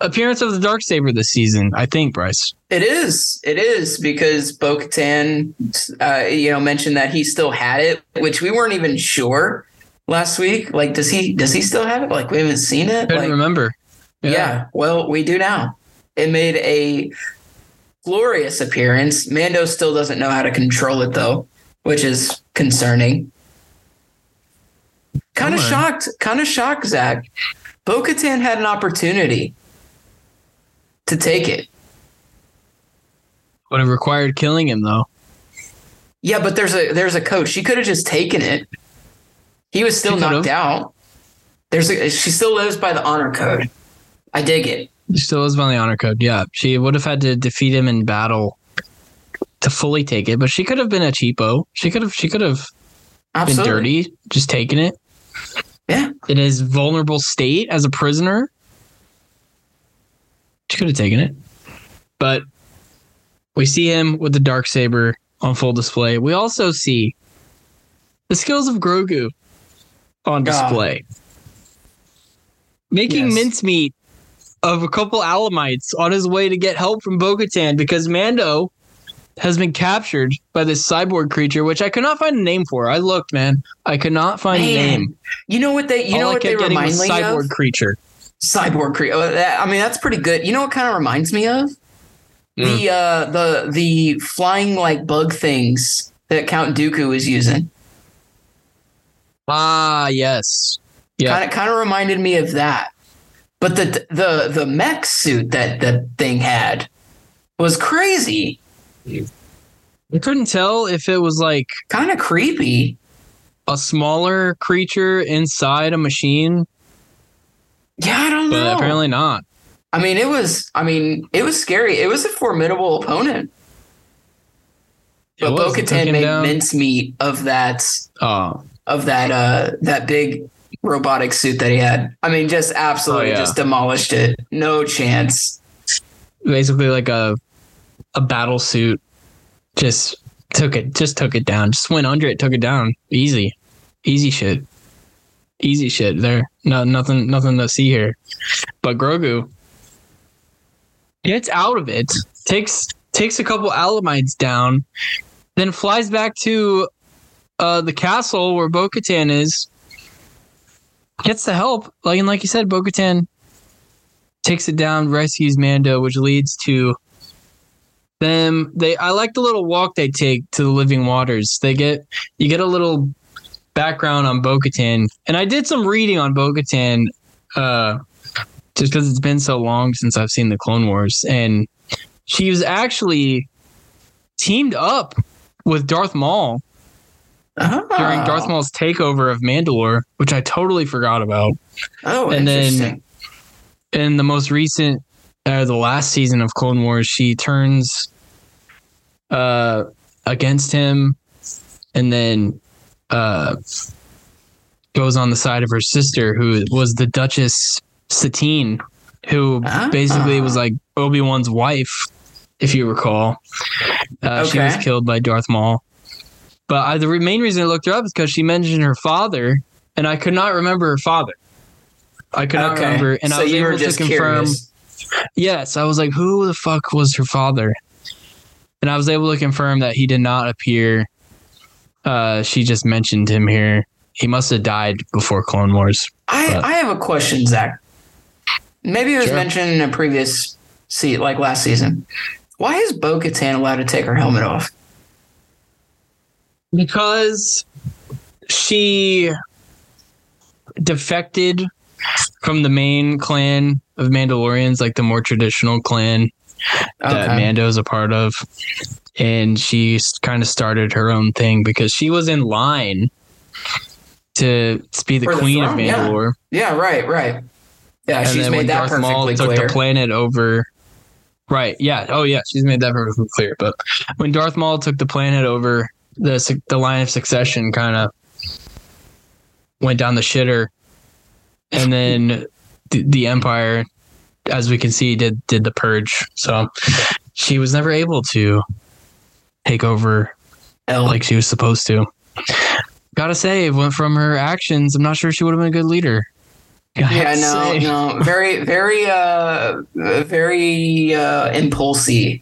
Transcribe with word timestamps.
appearance 0.00 0.42
of 0.42 0.52
the 0.52 0.60
dark 0.60 0.82
saber 0.82 1.12
this 1.12 1.30
season. 1.30 1.72
I 1.74 1.86
think 1.86 2.14
Bryce. 2.14 2.54
It 2.70 2.82
is. 2.82 3.40
It 3.44 3.58
is 3.58 3.98
because 3.98 4.52
Bo 4.52 4.76
Katan, 4.76 5.52
uh, 6.00 6.26
you 6.26 6.50
know, 6.50 6.60
mentioned 6.60 6.96
that 6.96 7.10
he 7.12 7.24
still 7.24 7.50
had 7.50 7.80
it, 7.80 8.02
which 8.16 8.42
we 8.42 8.50
weren't 8.50 8.72
even 8.72 8.96
sure 8.96 9.66
last 10.08 10.38
week. 10.38 10.72
Like, 10.72 10.94
does 10.94 11.10
he? 11.10 11.32
Does 11.32 11.52
he 11.52 11.62
still 11.62 11.86
have 11.86 12.02
it? 12.02 12.10
Like, 12.10 12.30
we 12.30 12.38
haven't 12.38 12.58
seen 12.58 12.88
it. 12.88 13.08
Couldn't 13.08 13.22
Like, 13.24 13.30
remember. 13.30 13.74
yeah. 14.22 14.66
Well, 14.72 15.08
we 15.08 15.22
do 15.22 15.38
now. 15.38 15.76
It 16.16 16.30
made 16.30 16.56
a 16.56 17.10
glorious 18.04 18.60
appearance. 18.60 19.30
Mando 19.30 19.64
still 19.64 19.92
doesn't 19.94 20.18
know 20.18 20.30
how 20.30 20.42
to 20.42 20.50
control 20.50 21.02
it 21.02 21.12
though, 21.12 21.46
which 21.82 22.04
is 22.04 22.40
concerning. 22.54 23.30
Kind 25.34 25.54
of 25.54 25.60
shocked. 25.60 26.08
Kind 26.20 26.40
of 26.40 26.46
shocked, 26.46 26.86
Zach. 26.86 27.30
Bo 27.84 28.02
Katan 28.02 28.40
had 28.40 28.58
an 28.58 28.64
opportunity 28.66 29.54
to 31.06 31.16
take 31.16 31.48
it. 31.48 31.68
Would 33.70 33.80
have 33.80 33.88
required 33.88 34.36
killing 34.36 34.68
him 34.68 34.82
though. 34.82 35.04
Yeah, 36.22 36.40
but 36.40 36.56
there's 36.56 36.74
a 36.74 36.92
there's 36.92 37.14
a 37.14 37.20
coach. 37.20 37.48
She 37.48 37.62
could 37.62 37.76
have 37.76 37.86
just 37.86 38.06
taken 38.06 38.42
it. 38.42 38.68
He 39.72 39.84
was 39.84 39.98
still 39.98 40.16
knocked 40.16 40.46
out. 40.46 40.94
There's 41.70 41.90
a 41.90 42.08
she 42.10 42.30
still 42.30 42.54
lives 42.54 42.76
by 42.76 42.92
the 42.92 43.02
honor 43.04 43.32
code. 43.32 43.70
I 44.32 44.42
dig 44.42 44.66
it. 44.66 44.90
She 45.12 45.18
still 45.18 45.40
lives 45.40 45.56
by 45.56 45.70
the 45.72 45.76
honor 45.78 45.96
code. 45.96 46.22
Yeah, 46.22 46.44
she 46.52 46.78
would 46.78 46.94
have 46.94 47.04
had 47.04 47.20
to 47.22 47.36
defeat 47.36 47.74
him 47.74 47.88
in 47.88 48.04
battle 48.04 48.58
to 49.60 49.70
fully 49.70 50.04
take 50.04 50.28
it, 50.28 50.38
but 50.38 50.50
she 50.50 50.64
could 50.64 50.78
have 50.78 50.88
been 50.88 51.02
a 51.02 51.10
cheapo. 51.12 51.64
She 51.72 51.90
could 51.90 52.02
have. 52.02 52.12
She 52.14 52.28
could 52.28 52.40
have 52.40 52.66
been 53.46 53.56
dirty, 53.56 54.12
just 54.30 54.48
taking 54.48 54.78
it 54.78 54.94
Yeah. 55.88 56.10
in 56.28 56.38
his 56.38 56.60
vulnerable 56.60 57.18
state 57.20 57.68
as 57.70 57.84
a 57.84 57.90
prisoner. 57.90 58.50
She 60.70 60.78
could 60.78 60.88
have 60.88 60.96
taken 60.96 61.20
it, 61.20 61.34
but 62.18 62.42
we 63.54 63.66
see 63.66 63.86
him 63.86 64.18
with 64.18 64.32
the 64.32 64.40
dark 64.40 64.66
saber 64.66 65.14
on 65.40 65.54
full 65.54 65.72
display. 65.72 66.18
We 66.18 66.32
also 66.32 66.72
see 66.72 67.14
the 68.28 68.34
skills 68.34 68.66
of 68.68 68.76
Grogu 68.76 69.30
on 70.24 70.42
Ah. 70.42 70.44
display, 70.44 71.04
making 72.90 73.26
Yes. 73.26 73.34
mincemeat 73.34 73.94
of 74.62 74.82
a 74.82 74.88
couple 74.88 75.20
Alamites 75.20 75.90
on 75.98 76.10
his 76.10 76.26
way 76.26 76.48
to 76.48 76.56
get 76.56 76.76
help 76.76 77.02
from 77.02 77.18
Bo-Katan 77.18 77.76
because 77.76 78.08
Mando 78.08 78.72
has 79.38 79.56
been 79.58 79.72
captured 79.72 80.32
by 80.52 80.64
this 80.64 80.82
cyborg 80.86 81.30
creature, 81.30 81.62
which 81.62 81.80
I 81.82 81.90
could 81.90 82.02
not 82.02 82.18
find 82.18 82.36
a 82.38 82.42
name 82.42 82.64
for. 82.68 82.90
I 82.90 82.98
looked, 82.98 83.32
man. 83.32 83.62
I 83.84 83.98
could 83.98 84.12
not 84.14 84.40
find 84.40 84.62
a 84.64 84.66
name. 84.66 85.14
You 85.46 85.60
know 85.60 85.72
what 85.72 85.86
they 85.88 86.08
you 86.08 86.14
All 86.14 86.20
know 86.22 86.30
I 86.30 86.32
what 86.32 86.42
they 86.42 86.56
remind 86.56 86.98
me 86.98 87.08
cyborg 87.08 87.44
of? 87.44 87.50
creature. 87.50 87.96
Cyborg 88.44 88.94
Creek. 88.94 89.12
Oh, 89.14 89.20
I 89.22 89.66
mean, 89.66 89.80
that's 89.80 89.98
pretty 89.98 90.18
good. 90.18 90.46
You 90.46 90.52
know 90.52 90.62
what 90.62 90.70
kind 90.70 90.88
of 90.88 90.94
reminds 90.94 91.32
me 91.32 91.46
of? 91.46 91.70
The 92.56 92.88
uh 92.88 93.30
the 93.30 93.68
the 93.70 94.18
flying 94.20 94.76
like 94.76 95.06
bug 95.06 95.32
things 95.34 96.10
that 96.28 96.46
Count 96.46 96.74
Dooku 96.76 97.14
is 97.14 97.28
using. 97.28 97.70
Ah, 99.48 100.08
yes. 100.08 100.78
Yeah. 101.18 101.32
Kind 101.32 101.44
of 101.44 101.50
kind 101.50 101.70
of 101.70 101.76
reminded 101.76 102.18
me 102.20 102.36
of 102.36 102.52
that. 102.52 102.92
But 103.60 103.76
the 103.76 104.06
the 104.10 104.48
the 104.52 104.66
mech 104.66 105.04
suit 105.06 105.50
that 105.50 105.80
the 105.80 106.08
thing 106.18 106.38
had 106.38 106.88
was 107.58 107.76
crazy. 107.76 108.58
I 109.08 110.18
couldn't 110.20 110.46
tell 110.46 110.86
if 110.86 111.08
it 111.08 111.18
was 111.18 111.38
like 111.40 111.68
Kind 111.88 112.10
of 112.10 112.18
creepy. 112.18 112.96
a 113.68 113.76
smaller 113.76 114.54
creature 114.56 115.20
inside 115.20 115.92
a 115.92 115.98
machine, 115.98 116.66
Yeah, 117.98 118.18
I 118.18 118.30
don't 118.30 118.50
but 118.50 118.62
know. 118.64 118.76
apparently 118.76 119.08
not. 119.08 119.44
I 119.92 120.00
mean, 120.02 120.16
it 120.18 120.28
was. 120.28 120.70
I 120.74 120.82
mean, 120.82 121.28
it 121.32 121.42
was 121.42 121.60
scary. 121.60 121.98
It 121.98 122.08
was 122.08 122.24
a 122.24 122.28
formidable 122.28 123.02
opponent. 123.02 123.50
But 125.38 125.56
Bo. 125.56 125.72
Katan 125.72 126.12
made 126.12 126.22
down. 126.22 126.42
mincemeat 126.42 127.14
of 127.20 127.44
that 127.44 127.84
Oh, 128.20 128.62
of 128.86 129.04
that 129.06 129.30
uh 129.30 129.72
that 129.82 130.06
big 130.06 130.48
robotic 130.82 131.32
suit 131.32 131.58
that 131.58 131.70
he 131.70 131.76
had. 131.76 132.14
I 132.22 132.28
mean, 132.30 132.48
just 132.48 132.72
absolutely 132.74 133.26
Oh, 133.28 133.30
yeah. 133.30 133.36
just 133.36 133.56
demolished 133.56 134.12
it. 134.12 134.36
No 134.50 134.84
chance. 134.84 135.60
basically 136.44 136.88
like 136.88 137.08
a 137.08 137.36
a 138.14 138.20
battle 138.20 138.58
suit. 138.58 139.00
Just 139.76 140.16
took 140.54 140.74
it. 140.74 140.94
Just 140.94 141.18
took 141.18 141.34
it 141.34 141.44
down. 141.44 141.72
Just 141.72 141.90
went 141.90 142.06
under 142.06 142.26
it. 142.26 142.38
Took 142.38 142.52
it 142.54 142.60
down. 142.60 142.94
Easy, 143.10 143.52
easy 144.04 144.30
shit. 144.30 144.62
Easy 145.60 145.88
shit. 145.90 146.18
There. 146.20 146.42
No, 146.66 146.82
nothing. 146.82 147.28
Nothing 147.28 147.56
to 147.58 147.68
see 147.68 147.88
here. 147.88 148.18
But 148.82 148.98
Grogu 148.98 149.48
gets 151.22 151.48
out 151.48 151.78
of 151.78 151.88
it. 151.88 152.12
Takes 152.44 152.88
takes 153.12 153.38
a 153.38 153.44
couple 153.44 153.70
Alamites 153.70 154.36
down. 154.36 154.84
Then 155.54 155.70
flies 155.70 156.10
back 156.10 156.34
to 156.42 156.88
uh, 157.60 157.80
the 157.80 157.92
castle 157.92 158.56
where 158.56 158.68
Bo 158.68 158.88
Katan 158.88 159.30
is. 159.30 159.68
Gets 161.22 161.44
the 161.44 161.54
help. 161.54 161.94
Like 162.04 162.18
and 162.18 162.26
like 162.26 162.42
you 162.42 162.48
said, 162.48 162.68
Bo 162.68 162.82
Katan 162.82 163.28
takes 164.42 164.68
it 164.68 164.76
down, 164.76 165.08
rescues 165.08 165.56
Mando, 165.56 166.00
which 166.00 166.16
leads 166.16 166.56
to 166.64 166.96
them. 168.18 168.72
They 168.74 168.96
I 168.96 169.10
like 169.10 169.34
the 169.34 169.40
little 169.40 169.64
walk 169.64 169.94
they 169.94 170.08
take 170.08 170.50
to 170.52 170.64
the 170.64 170.70
living 170.70 171.06
waters. 171.06 171.60
They 171.62 171.74
get 171.74 172.04
you 172.38 172.48
get 172.48 172.60
a 172.60 172.66
little 172.66 173.14
background 173.80 174.26
on 174.26 174.40
Bo-Katan, 174.40 175.06
and 175.26 175.36
I 175.36 175.44
did 175.44 175.66
some 175.68 175.86
reading 175.86 176.18
on 176.18 176.32
Bo-Katan, 176.34 177.04
uh, 177.54 177.98
just 178.74 178.90
because 178.92 179.08
it's 179.08 179.20
been 179.20 179.38
so 179.38 179.58
long 179.58 179.94
since 179.94 180.16
I've 180.16 180.30
seen 180.30 180.48
the 180.48 180.56
Clone 180.58 180.88
Wars, 180.88 181.24
and 181.28 181.68
she 182.24 182.50
was 182.50 182.62
actually 182.62 183.48
teamed 184.38 184.74
up 184.74 185.14
with 185.64 185.86
Darth 185.86 186.14
Maul 186.14 186.60
during 187.58 188.20
Oh. 188.20 188.24
Darth 188.26 188.48
Maul's 188.48 188.70
takeover 188.72 189.30
of 189.30 189.40
Mandalore, 189.40 190.02
which 190.16 190.32
I 190.32 190.40
totally 190.40 190.84
forgot 190.84 191.22
about. 191.22 191.52
Oh, 192.04 192.30
and 192.30 192.48
then- 192.48 193.02
in 193.92 194.16
the 194.16 194.24
most 194.24 194.50
recent 194.50 195.02
uh, 195.46 195.64
the 195.64 195.76
last 195.76 196.10
season 196.10 196.40
of 196.42 196.52
Clone 196.54 196.82
Wars, 196.82 197.06
she 197.06 197.34
turns 197.36 198.08
uh 199.30 199.84
against 200.26 200.70
him 200.72 201.16
and 201.94 202.12
then 202.12 202.60
uh 203.10 203.56
goes 204.94 205.16
on 205.16 205.30
the 205.30 205.36
side 205.36 205.62
of 205.62 205.70
her 205.70 205.80
sister 205.80 206.34
who 206.34 206.64
was 206.70 206.94
the 206.94 207.06
Duchess 207.06 207.80
Satine 208.08 208.80
who 209.28 209.62
Ah. 209.66 209.88
basically 209.92 210.40
was 210.40 210.56
like 210.56 210.74
Obi-Wan's 210.96 211.50
wife 211.50 212.06
if 212.60 212.74
you 212.74 212.88
recall. 212.88 213.36
Uh, 214.22 214.44
she 214.46 214.58
was 214.58 214.76
killed 214.76 215.04
by 215.04 215.18
Darth 215.18 215.48
Maul. 215.48 215.82
But 216.68 216.86
I, 216.86 216.98
the 216.98 217.06
main 217.06 217.40
reason 217.42 217.62
I 217.62 217.66
looked 217.66 217.86
her 217.86 217.92
up 217.92 218.04
is 218.04 218.12
because 218.12 218.30
she 218.30 218.42
mentioned 218.42 218.82
her 218.82 218.94
father, 218.94 219.60
and 219.96 220.06
I 220.06 220.16
could 220.16 220.34
not 220.34 220.54
remember 220.54 220.88
her 220.88 220.98
father. 220.98 221.34
I 222.32 222.46
could 222.46 222.58
not 222.60 222.72
okay. 222.72 222.84
remember, 222.84 223.18
and 223.22 223.32
so 223.32 223.40
I 223.40 223.44
was 223.44 223.52
able 223.52 223.78
to 223.78 223.84
confirm. 223.84 224.06
curious. 224.46 224.72
Yes, 225.36 225.76
I 225.76 225.84
was 225.84 225.98
like, 225.98 226.12
who 226.12 226.46
the 226.46 226.54
fuck 226.54 226.92
was 226.92 227.14
her 227.16 227.24
father? 227.24 227.74
And 228.82 228.90
I 228.90 228.96
was 228.96 229.08
able 229.08 229.32
to 229.32 229.38
confirm 229.38 229.80
that 229.80 229.94
he 229.94 230.06
did 230.06 230.20
not 230.20 230.48
appear. 230.48 231.06
Uh, 232.06 232.42
she 232.42 232.62
just 232.62 232.84
mentioned 232.86 233.28
him 233.28 233.46
here. 233.48 233.84
He 234.12 234.26
must 234.26 234.48
have 234.50 234.62
died 234.62 234.96
before 235.12 235.42
Clone 235.42 235.74
Wars. 235.74 236.08
I, 236.28 236.54
But- 236.54 236.64
I 236.64 236.72
have 236.74 236.96
a 236.96 236.98
question, 236.98 237.44
Zach. 237.46 237.78
Maybe 238.82 239.14
it 239.14 239.18
was 239.18 239.26
Sure. 239.26 239.34
mentioned 239.34 239.70
in 239.72 239.80
a 239.80 239.88
previous 239.92 240.56
seat, 240.88 241.18
like 241.18 241.38
last 241.38 241.64
season. 241.64 242.06
Why 242.58 242.76
is 242.76 242.92
Bo 242.92 243.18
Katan 243.20 243.56
allowed 243.56 243.76
to 243.76 243.84
take 243.84 244.04
her 244.06 244.14
helmet 244.14 244.44
off? 244.44 244.70
Because 246.72 247.64
she 248.48 249.30
defected 250.82 251.64
from 252.42 252.62
the 252.62 252.68
main 252.68 253.18
clan 253.18 253.80
of 253.96 254.08
Mandalorians, 254.08 254.80
like 254.80 254.94
the 254.94 255.02
more 255.02 255.20
traditional 255.20 255.80
clan 255.80 256.30
that 257.00 257.28
Okay. 257.28 257.36
Mando's 257.36 257.76
a 257.76 257.84
part 257.84 258.12
of. 258.12 258.34
And 259.18 259.58
she 259.58 259.98
kind 260.22 260.42
of 260.42 260.48
started 260.48 260.92
her 260.92 261.10
own 261.10 261.32
thing 261.32 261.62
because 261.62 261.92
she 261.92 262.10
was 262.10 262.28
in 262.28 262.42
line 262.42 263.10
to 264.34 264.82
be 265.06 265.18
the 265.18 265.26
queen 265.26 265.64
of 265.64 265.70
throne, 265.70 265.80
yeah. 265.80 265.94
Mandalore. 265.94 266.32
Yeah, 266.50 266.76
right, 266.76 267.08
right. 267.08 267.42
Yeah, 268.06 268.20
and 268.20 268.28
she's 268.28 268.50
made 268.50 268.58
when 268.58 268.66
that 268.66 268.88
Darth 268.88 269.00
Maul 269.00 269.26
perfectly 269.26 269.56
took 269.56 269.68
the 269.68 269.72
planet 269.72 270.10
over, 270.10 270.66
Right. 271.48 271.76
Yeah. 271.78 272.06
Oh, 272.08 272.24
yeah. 272.24 272.40
She's 272.48 272.64
made 272.64 272.80
that 272.80 272.92
perfectly 272.92 273.26
clear. 273.34 273.56
But 273.58 273.74
when 274.16 274.32
Darth 274.32 274.56
Maul 274.56 274.78
took 274.78 274.98
the 274.98 275.06
planet 275.06 275.44
over, 275.44 275.88
the 276.16 276.60
the 276.68 276.78
line 276.78 277.02
of 277.02 277.10
succession 277.10 277.72
kind 277.72 277.94
of 277.94 278.10
went 279.80 279.98
down 279.98 280.14
the 280.14 280.22
shitter, 280.22 280.68
and 281.70 281.92
then 281.92 282.46
the, 282.90 283.02
the 283.02 283.26
Empire, 283.26 283.84
as 284.50 284.70
we 284.70 284.78
can 284.78 284.90
see, 284.90 285.14
did 285.14 285.46
did 285.46 285.62
the 285.62 285.70
purge. 285.72 286.24
So 286.34 286.68
she 287.34 287.58
was 287.58 287.72
never 287.72 287.90
able 287.90 288.22
to 288.22 288.62
take 289.66 289.84
over 289.84 290.34
L. 290.88 291.04
like 291.04 291.22
she 291.22 291.36
was 291.36 291.46
supposed 291.46 291.86
to. 291.88 292.06
Gotta 293.14 293.34
say, 293.34 293.66
it 293.66 293.74
went 293.74 293.94
from 293.94 294.14
her 294.16 294.36
actions, 294.36 294.94
I'm 294.94 295.02
not 295.02 295.16
sure 295.16 295.32
she 295.32 295.44
would 295.44 295.52
have 295.52 295.58
been 295.58 295.68
a 295.68 295.70
good 295.70 295.84
leader. 295.86 296.24
Gotta 296.96 297.14
yeah, 297.14 297.34
no, 297.34 297.62
say. 297.72 297.78
no, 297.80 298.18
very, 298.22 298.64
very, 298.64 299.04
uh, 299.06 299.82
very 299.94 301.14
uh, 301.14 301.50
impulsive. 301.52 302.40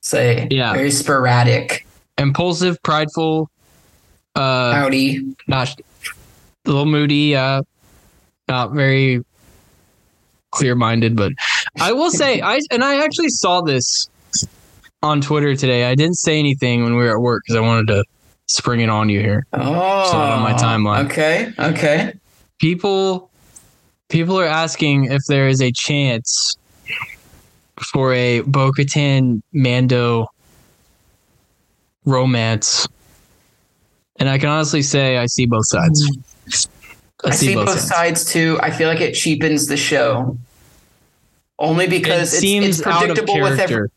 Say, 0.00 0.48
Yeah. 0.50 0.72
very 0.72 0.90
sporadic. 0.90 1.86
Impulsive, 2.16 2.82
prideful, 2.82 3.50
uh, 4.34 4.72
Howdy. 4.72 5.34
not 5.46 5.68
a 5.68 5.74
little 6.64 6.86
moody, 6.86 7.36
uh, 7.36 7.62
not 8.48 8.72
very 8.72 9.22
clear 10.50 10.74
minded, 10.74 11.14
but 11.14 11.32
I 11.80 11.92
will 11.92 12.10
say 12.10 12.40
I 12.40 12.60
and 12.70 12.82
I 12.82 13.04
actually 13.04 13.28
saw 13.28 13.60
this 13.60 14.08
on 15.02 15.20
Twitter 15.20 15.54
today. 15.54 15.84
I 15.84 15.94
didn't 15.94 16.16
say 16.16 16.38
anything 16.38 16.82
when 16.82 16.96
we 16.96 17.04
were 17.04 17.12
at 17.12 17.20
work 17.20 17.42
because 17.44 17.56
I 17.56 17.60
wanted 17.60 17.88
to 17.88 18.04
spring 18.46 18.80
it 18.80 18.88
on 18.88 19.08
you 19.08 19.20
here. 19.20 19.46
Oh, 19.52 19.60
it 19.60 20.14
on 20.14 20.42
my 20.42 20.52
oh, 20.52 20.56
timeline. 20.56 21.04
Okay, 21.06 21.52
okay. 21.58 22.14
People 22.58 23.30
people 24.08 24.38
are 24.38 24.46
asking 24.46 25.04
if 25.04 25.22
there 25.28 25.48
is 25.48 25.60
a 25.60 25.70
chance 25.72 26.56
for 27.92 28.12
a 28.12 28.40
Bo 28.40 28.72
Katan 28.72 29.42
Mando 29.52 30.26
romance. 32.04 32.88
And 34.16 34.28
I 34.28 34.38
can 34.38 34.48
honestly 34.48 34.82
say 34.82 35.18
I 35.18 35.26
see 35.26 35.46
both 35.46 35.66
sides. 35.66 36.04
Hmm. 36.04 37.28
I 37.28 37.30
see 37.30 37.54
both 37.54 37.78
sides 37.78 38.24
too. 38.24 38.58
I 38.62 38.70
feel 38.70 38.88
like 38.88 39.00
it 39.00 39.14
cheapens 39.14 39.66
the 39.66 39.76
show. 39.76 40.36
Only 41.58 41.86
It 41.86 41.90
because 41.90 42.32
it's, 42.32 42.40
seems 42.40 42.78
it's 42.78 42.86
out 42.86 43.02
of 43.02 43.08
predictable 43.08 43.42
with 43.42 43.58
every, 43.58 43.66
character. 43.66 43.90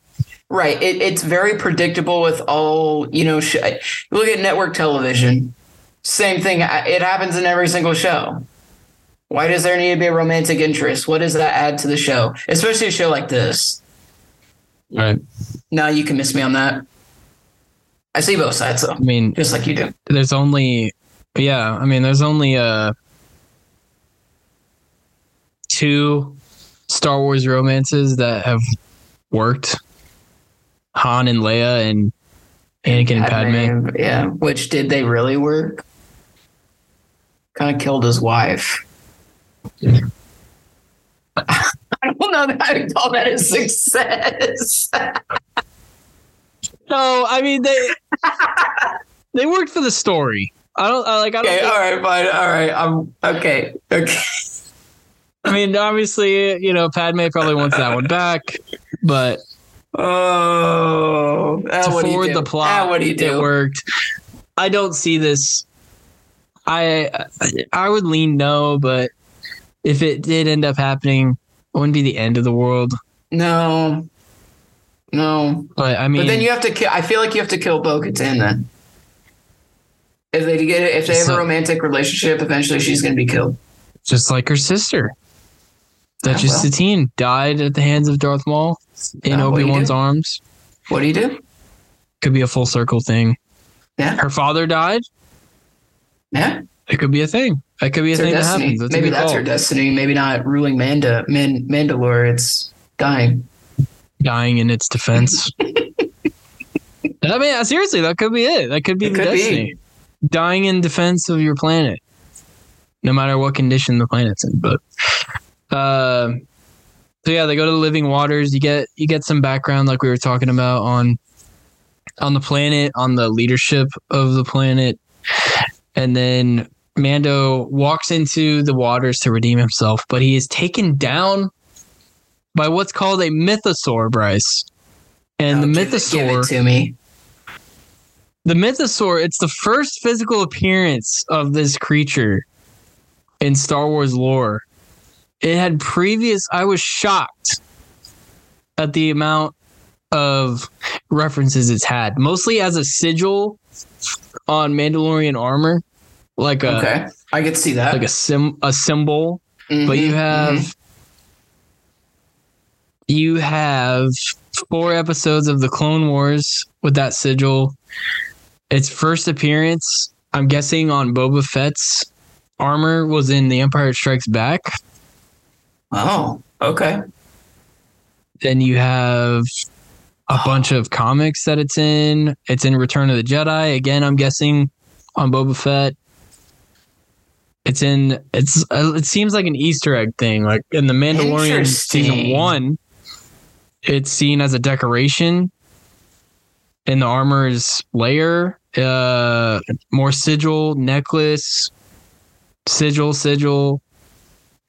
Right. 0.52 0.82
It, 0.82 1.02
it's 1.02 1.24
very 1.24 1.58
predictable 1.58 2.22
with 2.22 2.42
all 2.48 3.10
you 3.10 3.24
know. 3.26 3.40
Sh- 3.40 4.06
look 4.12 4.28
at 4.28 4.40
network 4.40 4.74
television. 4.74 5.54
Same 6.04 6.42
thing. 6.42 6.62
It 6.62 7.02
happens 7.02 7.36
in 7.38 7.46
every 7.46 7.68
single 7.68 7.94
show. 7.94 8.44
Why 9.28 9.48
does 9.48 9.64
there 9.64 9.78
need 9.78 9.94
to 9.94 10.00
be 10.00 10.08
a 10.08 10.14
romantic 10.14 10.60
interest? 10.60 11.08
What 11.08 11.20
does 11.20 11.34
that 11.34 11.54
add 11.54 11.78
to 11.80 11.88
the 11.88 11.96
show, 11.98 12.34
especially 12.50 12.88
a 12.88 12.92
show 12.92 13.10
like 13.10 13.30
this? 13.30 13.82
Right. 14.92 15.20
No, 15.72 15.88
you 15.88 16.04
can 16.04 16.18
miss 16.18 16.36
me 16.36 16.42
on 16.42 16.54
that. 16.54 16.86
I 18.14 18.20
see 18.20 18.36
both 18.36 18.56
sides 18.56 18.82
though, 18.82 18.92
I 18.94 19.00
mean, 19.00 19.34
just 19.36 19.54
like 19.54 19.66
you 19.66 19.74
do. 19.76 19.94
there's 20.08 20.34
only 20.34 20.92
yeah 21.38 21.78
i 21.78 21.86
mean 21.86 22.02
there's 22.04 22.22
only 22.22 22.58
uh 22.58 22.92
two 25.70 26.36
star 26.90 27.20
wars 27.22 27.48
romances 27.48 28.18
that 28.18 28.44
have 28.44 28.60
worked 29.32 29.78
han 30.96 31.28
and 31.28 31.40
leia 31.40 31.90
and 31.90 32.12
anakin 32.86 33.18
and 33.18 33.26
padme 33.28 33.96
Yeah. 33.98 34.26
Which 34.28 34.70
did 34.70 34.90
they 34.90 35.04
really 35.04 35.38
work? 35.38 35.86
Kind 37.54 37.76
of 37.76 37.82
killed 37.82 38.04
his 38.04 38.20
wife. 38.22 38.86
I 41.38 42.14
don't 42.20 42.32
know 42.32 42.48
that 42.48 42.62
I 42.62 42.74
would 42.74 42.94
call 42.94 43.12
that 43.12 43.28
a 43.28 43.38
success. 43.38 44.90
no 46.90 47.26
i 47.30 47.42
mean 47.42 47.62
they 47.62 47.90
they 49.34 49.46
worked 49.46 49.70
for 49.72 49.80
the 49.82 49.92
story 49.92 50.52
i 50.76 50.90
don't 50.90 51.08
I, 51.08 51.20
like 51.20 51.34
i 51.36 51.42
don't 51.42 51.46
okay, 51.46 51.60
think- 51.62 51.74
all 51.74 51.80
right, 51.80 52.02
fine. 52.04 52.28
All 52.28 52.48
right. 52.50 52.72
I'm 52.72 53.14
okay. 53.38 53.74
Okay. 53.90 54.18
i 55.46 55.52
mean 55.54 55.76
obviously 55.78 56.62
you 56.64 56.74
know 56.74 56.90
padme 56.90 57.28
probably 57.32 57.56
wants 57.56 57.78
that 57.78 57.96
one 57.96 58.08
back 58.08 58.42
but 59.04 59.40
Oh, 59.94 61.64
ah, 61.72 61.82
to 61.84 61.92
forward 61.92 62.34
the 62.34 62.44
plot 62.44 62.68
Ah, 62.70 62.90
what 62.90 63.02
do 63.02 63.08
you 63.08 63.16
it 63.16 63.40
worked 63.40 63.84
i 64.58 64.70
don't 64.70 64.94
see 64.94 65.18
this 65.18 65.66
i 66.66 67.10
i 67.74 67.90
would 67.90 68.06
lean 68.06 68.38
no 68.38 68.78
but 68.80 69.12
if 69.84 70.02
it 70.02 70.22
did 70.22 70.48
end 70.48 70.64
up 70.64 70.78
happening 70.78 71.32
it 71.74 71.78
wouldn't 71.78 71.94
be 71.94 72.02
the 72.04 72.18
end 72.18 72.38
of 72.38 72.44
the 72.44 72.52
world 72.54 72.94
No, 73.32 74.08
no. 75.12 75.68
but 75.76 75.98
i 76.00 76.08
mean 76.08 76.22
but 76.22 76.28
then 76.28 76.42
you 76.42 76.50
have 76.52 76.62
to 76.62 76.72
kill. 76.72 76.90
I 76.92 77.02
feel 77.02 77.20
like 77.20 77.34
you 77.34 77.42
have 77.42 77.50
to 77.50 77.58
kill 77.58 77.80
Bo 77.82 78.00
Katan 78.02 78.40
then. 78.40 78.70
If 80.34 80.46
they 80.46 80.66
get 80.66 80.84
it, 80.84 80.96
if 80.96 81.08
they 81.08 81.16
have 81.18 81.26
So- 81.28 81.36
a 81.36 81.38
romantic 81.38 81.84
relationship, 81.84 82.42
eventually 82.42 82.80
she's 82.80 83.02
going 83.02 83.12
to 83.14 83.18
be 83.18 83.26
killed. 83.26 83.58
just 84.06 84.32
like 84.32 84.48
her 84.50 84.56
sister 84.58 85.12
Duchess 86.22 86.52
oh, 86.52 86.54
well. 86.54 86.62
Satine 86.64 87.12
died 87.18 87.62
at 87.62 87.74
the 87.74 87.82
hands 87.82 88.08
of 88.08 88.20
Darth 88.20 88.46
Maul 88.46 88.78
in 89.24 89.34
uh, 89.34 89.38
do 89.38 89.42
you 89.44 89.48
Obi-Wan's 89.50 89.90
arms. 89.90 90.42
What 90.90 91.00
do 91.00 91.08
you 91.08 91.14
do? 91.14 91.40
Could 92.22 92.34
be 92.34 92.42
a 92.42 92.48
full 92.48 92.66
circle 92.66 93.00
thing. 93.02 93.38
Yeah, 93.98 94.16
Her 94.18 94.30
father 94.30 94.68
died. 94.68 95.02
yeah. 96.32 96.62
It 96.88 96.98
could 96.98 97.12
be 97.12 97.22
a 97.22 97.28
thing. 97.28 97.62
It 97.82 97.92
could 97.92 98.04
be 98.04 98.10
a 98.12 98.14
It's 98.14 98.22
thing 98.22 98.34
that 98.34 98.44
happens. 98.44 98.80
That's 98.80 98.92
Maybe 98.94 99.10
that's 99.10 99.26
call. 99.28 99.36
her 99.36 99.44
destiny. 99.44 99.90
Maybe 99.92 100.14
not 100.14 100.46
ruling 100.46 100.78
Manda, 100.78 101.24
Man, 101.28 101.68
Mandalore. 101.68 102.32
It's 102.32 102.74
dying. 102.98 103.48
dying 104.22 104.58
in 104.58 104.70
its 104.70 104.88
defense. 104.90 105.50
I 105.60 107.38
mean, 107.38 107.56
uh, 107.56 107.64
seriously, 107.64 108.02
that 108.02 108.18
could 108.18 108.34
be 108.34 108.46
it. 108.46 108.70
That 108.70 108.82
could 108.84 109.00
be 109.00 109.08
It 109.08 109.14
the 109.14 109.20
could 109.20 109.32
be. 109.32 109.38
destiny. 109.38 109.76
Dying 110.28 110.66
in 110.66 110.82
defense 110.82 111.30
of 111.30 111.40
your 111.42 111.56
planet, 111.56 112.00
no 113.04 113.14
matter 113.14 113.38
what 113.38 113.56
condition 113.56 113.98
the 113.98 114.08
planet's 114.08 114.44
in. 114.44 114.60
But, 114.60 114.80
uh, 115.72 116.34
so 117.26 117.32
yeah, 117.32 117.46
they 117.46 117.56
go 117.56 117.66
to 117.66 117.72
the 117.72 117.78
living 117.78 118.08
waters. 118.10 118.54
You 118.54 118.60
get 118.60 118.88
you 118.96 119.08
get 119.08 119.24
some 119.24 119.42
background, 119.42 119.88
like 119.88 120.02
we 120.04 120.10
were 120.10 120.18
talking 120.18 120.50
about 120.50 120.82
on 120.84 121.18
on 122.20 122.34
the 122.34 122.40
planet, 122.40 122.92
on 122.96 123.16
the 123.16 123.30
leadership 123.30 123.88
of 124.10 124.34
the 124.34 124.44
planet, 124.44 125.00
and 125.96 126.16
then 126.16 126.68
Mando 126.98 127.68
walks 127.68 128.12
into 128.12 128.64
the 128.64 128.74
waters 128.74 129.20
to 129.20 129.32
redeem 129.32 129.58
himself, 129.58 130.04
but 130.10 130.22
he 130.22 130.36
is 130.36 130.48
taken 130.48 130.98
down 130.98 131.50
by 132.54 132.68
what's 132.68 132.92
called 132.92 133.22
a 133.22 133.30
mythosaur, 133.30 134.12
Bryce. 134.12 134.66
And 135.40 135.60
Oh, 135.60 135.62
the 135.62 135.68
give 135.68 135.78
it- 135.94 136.12
give 136.12 136.28
mythosaur, 136.30 136.44
it 136.44 136.48
to 136.50 136.64
me. 136.64 136.96
the 138.46 138.54
mythosaur, 138.56 139.24
it's 139.24 139.38
the 139.38 139.48
first 139.48 140.02
physical 140.02 140.42
appearance 140.42 141.24
of 141.30 141.54
this 141.54 141.78
creature 141.78 142.46
in 143.40 143.56
Star 143.56 143.88
Wars 143.88 144.14
lore. 144.14 144.62
It 145.42 145.56
had 145.56 145.80
previous, 145.80 146.42
I 146.52 146.66
was 146.66 146.80
shocked 146.80 147.60
at 148.78 148.94
the 148.94 149.10
amount 149.10 149.56
of 150.12 150.70
references 151.10 151.70
it's 151.70 151.86
had, 151.86 152.18
mostly 152.18 152.62
as 152.62 152.76
a 152.76 152.84
sigil 152.84 153.58
on 154.48 154.74
Mandalorian 154.74 155.40
armor, 155.40 155.82
like 156.38 156.64
a 156.64 156.78
Okay, 156.78 157.08
I 157.34 157.42
could 157.42 157.58
see 157.58 157.74
that. 157.74 157.94
like 157.94 158.04
a 158.04 158.08
sim 158.08 158.58
a 158.62 158.74
symbol 158.74 159.42
but 159.72 159.98
you 159.98 160.14
have 160.14 160.56
mhm. 160.56 160.76
you 163.08 163.36
have 163.36 164.10
four 164.70 164.94
episodes 164.94 165.48
of 165.48 165.62
the 165.62 165.70
Clone 165.70 166.10
Wars 166.10 166.66
with 166.82 166.94
that 166.96 167.14
sigil. 167.14 167.74
Its 168.70 168.90
first 168.90 169.30
appearance, 169.30 170.14
I'm 170.34 170.48
guessing, 170.48 170.92
on 170.92 171.14
Boba 171.14 171.44
Fett's 171.44 172.06
armor 172.60 173.06
was 173.08 173.30
in 173.30 173.48
The 173.48 173.62
Empire 173.62 173.94
Strikes 173.94 174.28
Back. 174.28 174.62
Oh, 175.92 176.42
okay. 176.62 177.02
Then 178.42 178.62
you 178.62 178.78
have 178.78 179.44
a 180.30 180.40
bunch 180.46 180.72
of 180.72 180.90
comics 180.90 181.44
that 181.46 181.60
it's 181.60 181.78
in. 181.78 182.36
It's 182.48 182.66
in 182.66 182.76
Return 182.76 183.10
of 183.10 183.18
the 183.18 183.24
Jedi. 183.24 183.76
Again, 183.76 184.04
I'm 184.04 184.16
guessing 184.16 184.72
on 185.16 185.32
Boba 185.32 185.56
Fett. 185.56 185.96
It's 187.66 187.82
in. 187.82 188.24
It's. 188.34 188.64
uh, 188.72 188.94
It 188.96 189.06
seems 189.06 189.34
like 189.34 189.46
an 189.46 189.56
Easter 189.56 189.96
egg 189.96 190.16
thing. 190.18 190.44
Like 190.44 190.62
in 190.72 190.88
the 190.88 190.94
Mandalorian 190.94 191.68
season 191.68 192.32
one, 192.32 192.78
it's 193.84 194.10
seen 194.10 194.42
as 194.42 194.54
a 194.54 194.60
decoration. 194.60 195.52
In 196.88 197.00
the 197.00 197.06
armor's 197.06 197.84
layer, 197.94 198.58
uh, 198.76 199.60
more 199.92 200.12
sigil, 200.12 200.74
necklace, 200.74 201.70
sigil, 202.68 203.14
sigil. 203.14 203.82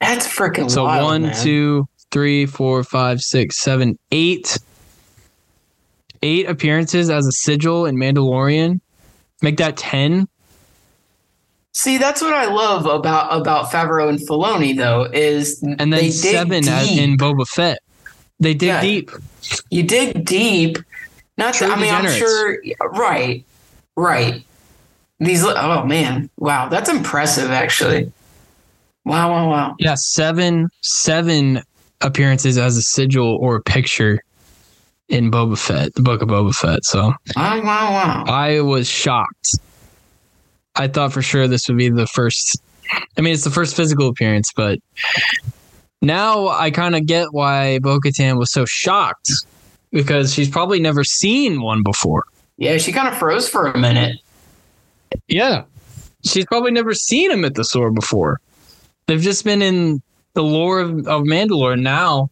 That's 0.03 0.27
freaking 0.27 0.69
So 0.69 0.83
wild, 0.83 1.03
one, 1.05 1.21
man. 1.23 1.43
two, 1.43 1.87
three, 2.11 2.45
four, 2.45 2.83
five, 2.83 3.21
six, 3.21 3.59
seven, 3.61 3.97
eight. 4.11 4.57
Eight 6.21 6.47
appearances 6.47 7.09
as 7.09 7.27
a 7.27 7.31
sigil 7.31 7.85
in 7.85 7.97
Mandalorian. 7.97 8.79
Make 9.41 9.57
that 9.57 9.75
ten. 9.75 10.27
See, 11.73 11.97
that's 11.97 12.21
what 12.21 12.33
I 12.33 12.45
love 12.45 12.85
about 12.85 13.35
about 13.37 13.71
Favreau 13.71 14.07
and 14.07 14.19
Filoni, 14.19 14.77
though, 14.77 15.03
is 15.11 15.61
And 15.63 15.91
then 15.91 16.11
seven 16.11 16.67
as 16.67 16.97
in 16.97 17.17
Boba 17.17 17.47
Fett. 17.47 17.79
They 18.39 18.53
dig 18.53 18.67
Yeah. 18.67 18.81
deep. 18.81 19.11
You 19.69 19.83
dig 19.83 20.23
deep. 20.23 20.77
Not 21.37 21.55
True 21.55 21.67
that, 21.67 21.77
I 21.77 21.81
mean, 21.81 21.93
I'm 21.93 22.09
sure. 22.11 22.57
Right, 22.79 23.43
right. 23.97 24.43
These. 25.19 25.43
Oh 25.43 25.83
man, 25.83 26.29
wow, 26.37 26.69
that's 26.69 26.89
impressive. 26.89 27.49
Actually, 27.51 28.11
wow, 29.05 29.31
wow, 29.31 29.49
wow. 29.49 29.75
Yeah, 29.79 29.95
seven 29.95 30.69
seven 30.81 31.61
appearances 32.01 32.57
as 32.57 32.77
a 32.77 32.81
sigil 32.81 33.37
or 33.39 33.55
a 33.55 33.61
picture 33.61 34.21
in 35.09 35.31
Boba 35.31 35.57
Fett, 35.57 35.93
the 35.95 36.01
book 36.01 36.21
of 36.21 36.29
Boba 36.29 36.53
Fett. 36.53 36.83
So 36.85 37.13
Wow, 37.35 37.61
wow, 37.63 37.91
wow. 37.91 38.23
I 38.27 38.61
was 38.61 38.87
shocked. 38.87 39.57
I 40.75 40.87
thought 40.87 41.13
for 41.13 41.21
sure 41.21 41.47
this 41.47 41.67
would 41.67 41.77
be 41.77 41.89
the 41.89 42.07
first. 42.07 42.59
I 43.17 43.21
mean, 43.21 43.33
it's 43.33 43.43
the 43.43 43.51
first 43.51 43.75
physical 43.75 44.07
appearance, 44.07 44.51
but 44.55 44.79
now 46.01 46.47
I 46.47 46.71
kind 46.71 46.95
of 46.95 47.05
get 47.05 47.27
why 47.31 47.79
Bo 47.79 47.99
Katan 47.99 48.37
was 48.37 48.51
so 48.51 48.65
shocked 48.65 49.29
because 49.91 50.33
she's 50.33 50.49
probably 50.49 50.79
never 50.79 51.03
seen 51.03 51.61
one 51.61 51.83
before. 51.83 52.25
Yeah, 52.57 52.77
she 52.77 52.91
kind 52.91 53.07
of 53.07 53.17
froze 53.17 53.47
for 53.47 53.67
a 53.67 53.77
minute. 53.77 54.17
Yeah. 55.27 55.63
She's 56.25 56.45
probably 56.45 56.71
never 56.71 56.93
seen 56.93 57.31
a 57.31 57.35
mythosaur 57.35 57.93
before. 57.93 58.39
They've 59.07 59.21
just 59.21 59.43
been 59.43 59.61
in 59.61 60.01
the 60.33 60.43
lore 60.43 60.79
of, 60.79 61.07
of 61.07 61.23
Mandalore. 61.23 61.79
Now 61.79 62.29